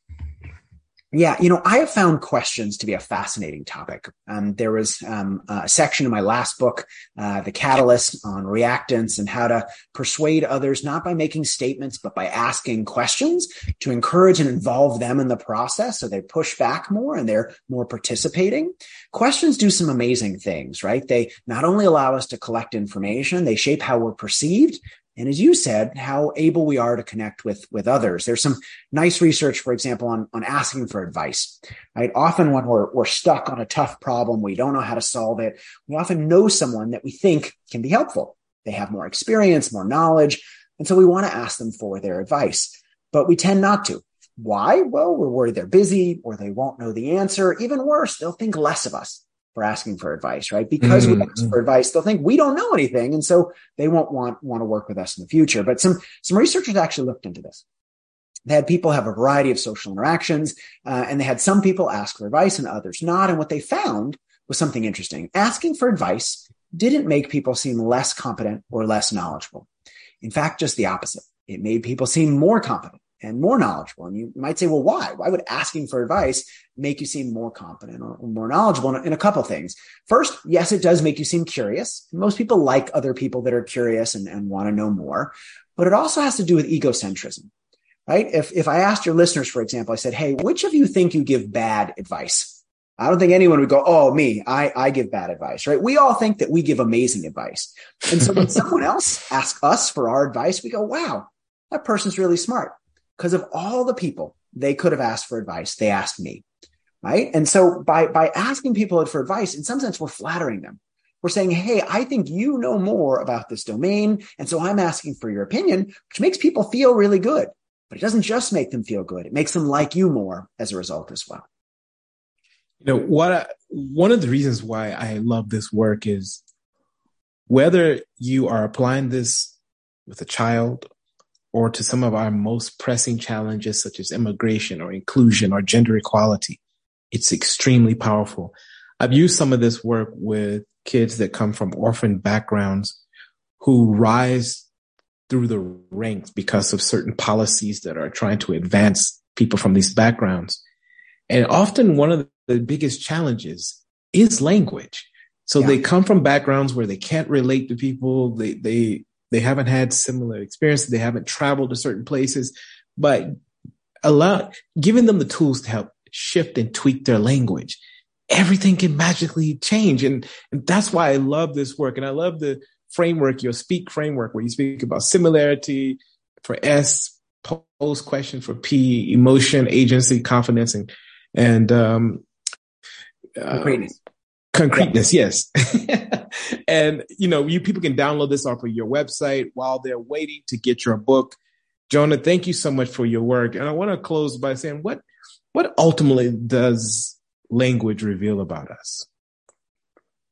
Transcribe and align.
Yeah, 1.11 1.37
you 1.41 1.49
know, 1.49 1.59
I 1.65 1.79
have 1.79 1.89
found 1.89 2.21
questions 2.21 2.77
to 2.77 2.85
be 2.85 2.93
a 2.93 2.99
fascinating 2.99 3.65
topic. 3.65 4.11
Um, 4.27 4.53
there 4.53 4.71
was 4.71 5.01
um, 5.01 5.41
a 5.49 5.67
section 5.67 6.05
in 6.05 6.11
my 6.11 6.19
last 6.19 6.59
book, 6.59 6.85
uh, 7.17 7.41
The 7.41 7.51
Catalyst, 7.51 8.23
on 8.23 8.43
reactance 8.43 9.17
and 9.17 9.27
how 9.27 9.47
to 9.47 9.67
persuade 9.95 10.43
others, 10.43 10.83
not 10.83 11.03
by 11.03 11.15
making 11.15 11.45
statements, 11.45 11.97
but 11.97 12.13
by 12.13 12.27
asking 12.27 12.85
questions 12.85 13.47
to 13.79 13.89
encourage 13.89 14.39
and 14.39 14.47
involve 14.47 14.99
them 14.99 15.19
in 15.19 15.29
the 15.29 15.37
process 15.37 15.99
so 15.99 16.07
they 16.07 16.21
push 16.21 16.55
back 16.59 16.91
more 16.91 17.15
and 17.15 17.27
they're 17.27 17.55
more 17.69 17.87
participating. 17.87 18.71
Questions 19.11 19.57
do 19.57 19.71
some 19.71 19.89
amazing 19.89 20.37
things, 20.37 20.83
right? 20.83 21.07
They 21.07 21.31
not 21.47 21.63
only 21.63 21.85
allow 21.85 22.13
us 22.13 22.27
to 22.27 22.37
collect 22.37 22.75
information, 22.75 23.45
they 23.45 23.55
shape 23.55 23.81
how 23.81 23.97
we're 23.97 24.13
perceived, 24.13 24.79
and 25.19 25.27
as 25.27 25.39
you 25.39 25.53
said, 25.53 25.97
how 25.97 26.31
able 26.37 26.65
we 26.65 26.77
are 26.77 26.95
to 26.95 27.03
connect 27.03 27.43
with, 27.43 27.65
with 27.69 27.89
others. 27.89 28.23
There's 28.23 28.41
some 28.41 28.55
nice 28.89 29.21
research, 29.21 29.59
for 29.59 29.73
example, 29.73 30.07
on, 30.07 30.29
on 30.33 30.45
asking 30.45 30.87
for 30.87 31.03
advice, 31.03 31.59
right? 31.93 32.09
Often 32.15 32.53
when 32.53 32.65
we're, 32.65 32.91
we're 32.93 33.03
stuck 33.03 33.49
on 33.49 33.59
a 33.59 33.65
tough 33.65 33.99
problem, 33.99 34.41
we 34.41 34.55
don't 34.55 34.73
know 34.73 34.79
how 34.79 34.95
to 34.95 35.01
solve 35.01 35.41
it. 35.41 35.59
We 35.87 35.97
often 35.97 36.29
know 36.29 36.47
someone 36.47 36.91
that 36.91 37.03
we 37.03 37.11
think 37.11 37.53
can 37.69 37.81
be 37.81 37.89
helpful. 37.89 38.37
They 38.63 38.71
have 38.71 38.91
more 38.91 39.05
experience, 39.05 39.73
more 39.73 39.83
knowledge. 39.83 40.41
And 40.79 40.87
so 40.87 40.95
we 40.95 41.05
want 41.05 41.27
to 41.27 41.35
ask 41.35 41.57
them 41.57 41.73
for 41.73 41.99
their 41.99 42.21
advice, 42.21 42.81
but 43.11 43.27
we 43.27 43.35
tend 43.35 43.59
not 43.59 43.83
to. 43.85 44.01
Why? 44.37 44.83
Well, 44.83 45.13
we're 45.13 45.27
worried 45.27 45.55
they're 45.55 45.67
busy 45.67 46.21
or 46.23 46.37
they 46.37 46.49
won't 46.49 46.79
know 46.79 46.93
the 46.93 47.17
answer. 47.17 47.57
Even 47.59 47.85
worse, 47.85 48.17
they'll 48.17 48.31
think 48.31 48.55
less 48.55 48.85
of 48.85 48.93
us 48.93 49.25
for 49.53 49.63
asking 49.63 49.97
for 49.97 50.13
advice, 50.13 50.51
right? 50.51 50.69
Because 50.69 51.05
mm-hmm. 51.05 51.21
we 51.21 51.27
ask 51.27 51.49
for 51.49 51.59
advice, 51.59 51.91
they'll 51.91 52.03
think 52.03 52.21
we 52.23 52.37
don't 52.37 52.55
know 52.55 52.71
anything. 52.71 53.13
And 53.13 53.23
so 53.23 53.51
they 53.77 53.87
won't 53.87 54.11
want, 54.11 54.41
want 54.43 54.61
to 54.61 54.65
work 54.65 54.87
with 54.87 54.97
us 54.97 55.17
in 55.17 55.23
the 55.23 55.27
future. 55.27 55.63
But 55.63 55.79
some, 55.79 55.99
some 56.21 56.37
researchers 56.37 56.75
actually 56.75 57.07
looked 57.07 57.25
into 57.25 57.41
this. 57.41 57.65
They 58.45 58.55
had 58.55 58.67
people 58.67 58.91
have 58.91 59.07
a 59.07 59.11
variety 59.11 59.51
of 59.51 59.59
social 59.59 59.91
interactions, 59.91 60.55
uh, 60.85 61.05
and 61.07 61.19
they 61.19 61.25
had 61.25 61.41
some 61.41 61.61
people 61.61 61.91
ask 61.91 62.17
for 62.17 62.25
advice 62.25 62.57
and 62.57 62.67
others 62.67 63.01
not. 63.01 63.29
And 63.29 63.37
what 63.37 63.49
they 63.49 63.59
found 63.59 64.17
was 64.47 64.57
something 64.57 64.85
interesting. 64.85 65.29
Asking 65.33 65.75
for 65.75 65.89
advice 65.89 66.49
didn't 66.75 67.07
make 67.07 67.29
people 67.29 67.55
seem 67.55 67.79
less 67.79 68.13
competent 68.13 68.63
or 68.71 68.85
less 68.85 69.11
knowledgeable. 69.11 69.67
In 70.21 70.31
fact, 70.31 70.59
just 70.59 70.77
the 70.77 70.85
opposite. 70.85 71.23
It 71.47 71.61
made 71.61 71.83
people 71.83 72.07
seem 72.07 72.37
more 72.37 72.59
competent 72.59 73.01
and 73.21 73.41
more 73.41 73.59
knowledgeable. 73.59 74.05
And 74.07 74.17
you 74.17 74.31
might 74.35 74.57
say, 74.57 74.67
well, 74.67 74.83
why? 74.83 75.13
Why 75.15 75.29
would 75.29 75.43
asking 75.49 75.87
for 75.87 76.01
advice 76.01 76.49
make 76.77 77.01
you 77.01 77.05
seem 77.05 77.33
more 77.33 77.51
competent 77.51 78.01
or, 78.01 78.17
more 78.21 78.47
knowledgeable 78.47 78.95
in 78.95 79.13
a, 79.13 79.17
couple 79.17 79.43
things? 79.43 79.75
First, 80.07 80.37
yes, 80.45 80.71
it 80.71 80.81
does 80.81 81.01
make 81.01 81.19
you 81.19 81.25
seem 81.25 81.45
curious. 81.45 82.07
Most 82.13 82.37
people 82.37 82.57
like 82.57 82.89
other 82.93 83.13
people 83.13 83.41
that 83.43 83.53
are 83.53 83.63
curious 83.63 84.15
and, 84.15 84.27
and 84.27 84.49
want 84.49 84.67
to 84.67 84.75
know 84.75 84.89
more, 84.89 85.33
but 85.75 85.87
it 85.87 85.93
also 85.93 86.21
has 86.21 86.37
to 86.37 86.43
do 86.43 86.55
with 86.55 86.69
egocentrism, 86.69 87.49
right? 88.07 88.27
If, 88.31 88.51
if 88.53 88.67
I 88.67 88.79
asked 88.79 89.05
your 89.05 89.15
listeners, 89.15 89.49
for 89.49 89.61
example, 89.61 89.93
I 89.93 89.97
said, 89.97 90.13
Hey, 90.13 90.35
which 90.35 90.63
of 90.63 90.73
you 90.73 90.87
think 90.87 91.13
you 91.13 91.23
give 91.23 91.51
bad 91.51 91.93
advice? 91.97 92.55
I 92.97 93.09
don't 93.09 93.19
think 93.19 93.31
anyone 93.31 93.59
would 93.59 93.69
go, 93.69 93.83
Oh, 93.85 94.13
me, 94.13 94.43
I, 94.45 94.71
I 94.75 94.91
give 94.91 95.11
bad 95.11 95.29
advice, 95.29 95.67
right? 95.67 95.81
We 95.81 95.97
all 95.97 96.13
think 96.13 96.39
that 96.39 96.51
we 96.51 96.61
give 96.61 96.79
amazing 96.79 97.25
advice. 97.25 97.73
And 98.11 98.21
so 98.21 98.33
when 98.33 98.49
someone 98.49 98.83
else 98.83 99.29
asks 99.31 99.61
us 99.63 99.89
for 99.89 100.09
our 100.09 100.25
advice, 100.27 100.63
we 100.63 100.69
go, 100.69 100.81
wow, 100.81 101.27
that 101.71 101.83
person's 101.83 102.17
really 102.17 102.37
smart 102.37 102.73
because 103.19 103.33
of 103.33 103.45
all 103.51 103.83
the 103.83 103.93
people 103.93 104.37
they 104.53 104.73
could 104.73 104.93
have 104.93 105.01
asked 105.01 105.27
for 105.27 105.37
advice. 105.37 105.75
They 105.75 105.89
asked 105.89 106.21
me. 106.21 106.45
Right. 107.03 107.29
And 107.33 107.47
so 107.47 107.83
by, 107.83 108.07
by 108.07 108.29
asking 108.33 108.73
people 108.73 109.05
for 109.05 109.21
advice, 109.21 109.55
in 109.55 109.63
some 109.63 109.79
sense, 109.79 109.99
we're 109.99 110.07
flattering 110.07 110.61
them. 110.61 110.79
We're 111.21 111.29
saying, 111.29 111.51
Hey, 111.51 111.81
I 111.87 112.05
think 112.05 112.29
you 112.29 112.57
know 112.57 112.79
more 112.79 113.19
about 113.19 113.49
this 113.49 113.65
domain. 113.65 114.23
And 114.37 114.47
so 114.47 114.61
I'm 114.61 114.79
asking 114.79 115.15
for 115.15 115.29
your 115.29 115.43
opinion, 115.43 115.87
which 115.87 116.19
makes 116.19 116.37
people 116.37 116.63
feel 116.63 116.93
really 116.93 117.19
good, 117.19 117.49
but 117.89 117.97
it 117.97 118.01
doesn't 118.01 118.21
just 118.21 118.53
make 118.53 118.71
them 118.71 118.83
feel 118.83 119.03
good. 119.03 119.25
It 119.25 119.33
makes 119.33 119.53
them 119.53 119.65
like 119.65 119.95
you 119.95 120.09
more 120.09 120.47
as 120.57 120.71
a 120.71 120.77
result 120.77 121.11
as 121.11 121.25
well. 121.27 121.45
You 122.79 122.85
know, 122.85 122.99
what, 122.99 123.31
I, 123.33 123.45
one 123.67 124.13
of 124.13 124.21
the 124.21 124.29
reasons 124.29 124.63
why 124.63 124.91
I 124.91 125.15
love 125.15 125.49
this 125.49 125.73
work 125.73 126.07
is 126.07 126.41
whether 127.47 127.99
you 128.17 128.47
are 128.47 128.63
applying 128.63 129.09
this 129.09 129.57
with 130.07 130.21
a 130.21 130.25
child 130.25 130.87
or 131.51 131.69
to 131.69 131.83
some 131.83 132.03
of 132.03 132.13
our 132.13 132.31
most 132.31 132.79
pressing 132.79 133.17
challenges, 133.17 133.81
such 133.81 133.99
as 133.99 134.11
immigration 134.11 134.81
or 134.81 134.91
inclusion 134.91 135.51
or 135.51 135.61
gender 135.61 135.97
equality, 135.97 136.59
it's 137.11 137.31
extremely 137.31 137.95
powerful. 137.95 138.53
I've 138.99 139.13
used 139.13 139.37
some 139.37 139.53
of 139.53 139.61
this 139.61 139.83
work 139.83 140.09
with 140.13 140.63
kids 140.85 141.17
that 141.17 141.33
come 141.33 141.53
from 141.53 141.73
orphan 141.75 142.17
backgrounds 142.19 143.01
who 143.61 143.93
rise 143.93 144.65
through 145.29 145.47
the 145.47 145.59
ranks 145.91 146.31
because 146.31 146.73
of 146.73 146.81
certain 146.81 147.15
policies 147.15 147.81
that 147.81 147.97
are 147.97 148.09
trying 148.09 148.39
to 148.39 148.53
advance 148.53 149.21
people 149.35 149.59
from 149.59 149.73
these 149.73 149.93
backgrounds. 149.93 150.63
And 151.29 151.45
often 151.47 151.95
one 151.95 152.11
of 152.11 152.27
the 152.47 152.59
biggest 152.59 153.01
challenges 153.01 153.83
is 154.11 154.41
language. 154.41 155.07
So 155.45 155.59
yeah. 155.59 155.67
they 155.67 155.79
come 155.79 156.03
from 156.03 156.23
backgrounds 156.23 156.73
where 156.73 156.87
they 156.87 156.97
can't 156.97 157.29
relate 157.29 157.69
to 157.69 157.75
people. 157.75 158.35
They, 158.35 158.53
they, 158.53 159.05
they 159.31 159.39
haven't 159.39 159.67
had 159.67 159.93
similar 159.93 160.37
experiences. 160.37 160.89
They 160.89 160.97
haven't 160.97 161.27
traveled 161.27 161.69
to 161.69 161.75
certain 161.75 162.05
places, 162.05 162.57
but 162.97 163.29
allow, 164.03 164.51
giving 164.79 165.05
them 165.05 165.19
the 165.19 165.25
tools 165.25 165.61
to 165.61 165.69
help 165.69 165.91
shift 166.11 166.57
and 166.57 166.73
tweak 166.73 167.05
their 167.05 167.19
language, 167.19 167.79
everything 168.29 168.75
can 168.75 168.97
magically 168.97 169.55
change. 169.55 170.03
And, 170.03 170.27
and 170.51 170.65
that's 170.65 170.91
why 170.91 171.11
I 171.11 171.17
love 171.17 171.53
this 171.53 171.77
work. 171.77 171.97
And 171.97 172.05
I 172.05 172.09
love 172.09 172.39
the 172.39 172.61
framework, 172.89 173.43
your 173.43 173.53
speak 173.53 173.91
framework, 173.91 174.33
where 174.33 174.43
you 174.43 174.49
speak 174.49 174.83
about 174.83 175.03
similarity 175.03 175.99
for 176.43 176.57
S, 176.63 177.19
pose 177.43 178.01
question 178.01 178.41
for 178.41 178.55
P, 178.55 179.13
emotion, 179.13 179.67
agency, 179.69 180.21
confidence, 180.21 180.75
and, 180.75 180.91
and, 181.33 181.71
um. 181.71 182.23
Uh, 183.39 183.63
concreteness, 184.53 185.13
yeah. 185.13 185.31
yes. 185.55 186.61
and 186.67 187.03
you 187.17 187.27
know, 187.27 187.47
you 187.47 187.59
people 187.59 187.81
can 187.81 187.95
download 187.95 188.29
this 188.29 188.45
off 188.45 188.63
of 188.63 188.69
your 188.69 188.87
website 188.87 189.51
while 189.53 189.79
they're 189.79 189.99
waiting 189.99 190.41
to 190.47 190.57
get 190.57 190.85
your 190.85 190.97
book. 190.97 191.35
Jonah, 191.89 192.17
thank 192.17 192.45
you 192.45 192.53
so 192.53 192.71
much 192.71 192.89
for 192.89 193.05
your 193.05 193.23
work. 193.23 193.55
And 193.55 193.67
I 193.67 193.71
want 193.71 193.91
to 193.91 193.97
close 193.97 194.37
by 194.37 194.53
saying 194.53 194.79
what 194.81 195.01
what 195.53 195.73
ultimately 195.77 196.31
does 196.31 197.17
language 197.49 198.03
reveal 198.03 198.41
about 198.41 198.69
us? 198.69 199.07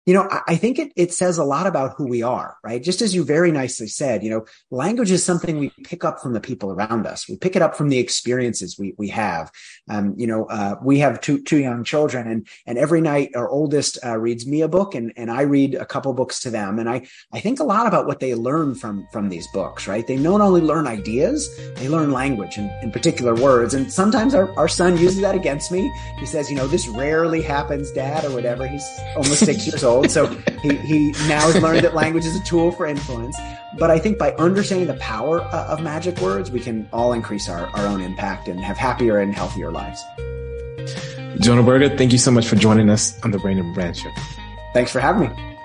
You 0.07 0.13
know, 0.13 0.25
I, 0.47 0.55
think 0.55 0.79
it, 0.79 0.93
it 0.95 1.13
says 1.13 1.37
a 1.37 1.43
lot 1.43 1.67
about 1.67 1.95
who 1.97 2.07
we 2.07 2.23
are, 2.23 2.55
right? 2.63 2.81
Just 2.81 3.01
as 3.01 3.13
you 3.13 3.25
very 3.25 3.51
nicely 3.51 3.87
said, 3.87 4.23
you 4.23 4.29
know, 4.29 4.45
language 4.71 5.11
is 5.11 5.21
something 5.21 5.57
we 5.57 5.69
pick 5.83 6.05
up 6.05 6.21
from 6.21 6.31
the 6.31 6.39
people 6.39 6.71
around 6.71 7.05
us. 7.05 7.27
We 7.27 7.35
pick 7.35 7.57
it 7.57 7.61
up 7.61 7.75
from 7.75 7.89
the 7.89 7.97
experiences 7.97 8.79
we, 8.79 8.95
we 8.97 9.09
have. 9.09 9.51
Um, 9.89 10.13
you 10.15 10.25
know, 10.25 10.45
uh, 10.45 10.75
we 10.81 10.99
have 10.99 11.19
two, 11.19 11.43
two 11.43 11.57
young 11.57 11.83
children 11.83 12.25
and, 12.25 12.47
and 12.65 12.77
every 12.77 13.01
night 13.01 13.35
our 13.35 13.49
oldest 13.49 13.97
uh, 14.01 14.17
reads 14.17 14.47
me 14.47 14.61
a 14.61 14.69
book 14.69 14.95
and, 14.95 15.11
and 15.17 15.29
I 15.29 15.41
read 15.41 15.75
a 15.75 15.85
couple 15.85 16.13
books 16.13 16.39
to 16.43 16.51
them. 16.51 16.79
And 16.79 16.89
I, 16.89 17.05
I 17.33 17.41
think 17.41 17.59
a 17.59 17.65
lot 17.65 17.85
about 17.85 18.07
what 18.07 18.21
they 18.21 18.33
learn 18.33 18.75
from, 18.75 19.05
from 19.11 19.27
these 19.27 19.47
books, 19.47 19.89
right? 19.89 20.07
They 20.07 20.15
not 20.15 20.39
only 20.39 20.61
learn 20.61 20.87
ideas, 20.87 21.53
they 21.75 21.89
learn 21.89 22.13
language 22.13 22.55
and 22.55 22.71
in 22.81 22.93
particular 22.93 23.35
words. 23.35 23.73
And 23.73 23.91
sometimes 23.91 24.33
our, 24.33 24.57
our 24.57 24.69
son 24.69 24.97
uses 24.97 25.19
that 25.19 25.35
against 25.35 25.69
me. 25.69 25.91
He 26.17 26.25
says, 26.25 26.49
you 26.49 26.55
know, 26.55 26.67
this 26.67 26.87
rarely 26.87 27.41
happens, 27.41 27.91
dad, 27.91 28.23
or 28.23 28.31
whatever. 28.31 28.65
He's 28.65 28.87
almost 29.17 29.39
six 29.39 29.67
years 29.67 29.83
old 29.83 29.96
old. 29.97 30.11
So 30.11 30.27
he, 30.61 30.75
he 30.75 31.11
now 31.27 31.51
has 31.51 31.61
learned 31.61 31.81
that 31.81 31.93
language 31.93 32.25
is 32.25 32.35
a 32.35 32.43
tool 32.43 32.71
for 32.71 32.85
influence. 32.85 33.37
But 33.77 33.91
I 33.91 33.99
think 33.99 34.17
by 34.17 34.31
understanding 34.33 34.87
the 34.87 34.95
power 34.95 35.41
uh, 35.41 35.67
of 35.67 35.81
magic 35.81 36.19
words, 36.21 36.49
we 36.49 36.59
can 36.59 36.87
all 36.93 37.13
increase 37.13 37.49
our, 37.49 37.67
our 37.67 37.85
own 37.85 38.01
impact 38.01 38.47
and 38.47 38.59
have 38.59 38.77
happier 38.77 39.19
and 39.19 39.33
healthier 39.33 39.71
lives. 39.71 40.03
Jonah 41.39 41.63
Berger, 41.63 41.95
thank 41.95 42.11
you 42.11 42.17
so 42.17 42.31
much 42.31 42.47
for 42.47 42.55
joining 42.55 42.89
us 42.89 43.21
on 43.23 43.31
the 43.31 43.37
Brain 43.37 43.59
and 43.59 43.73
Brand 43.75 43.97
Show. 43.97 44.09
Thanks 44.73 44.91
for 44.91 44.99
having 44.99 45.29
me. 45.29 45.56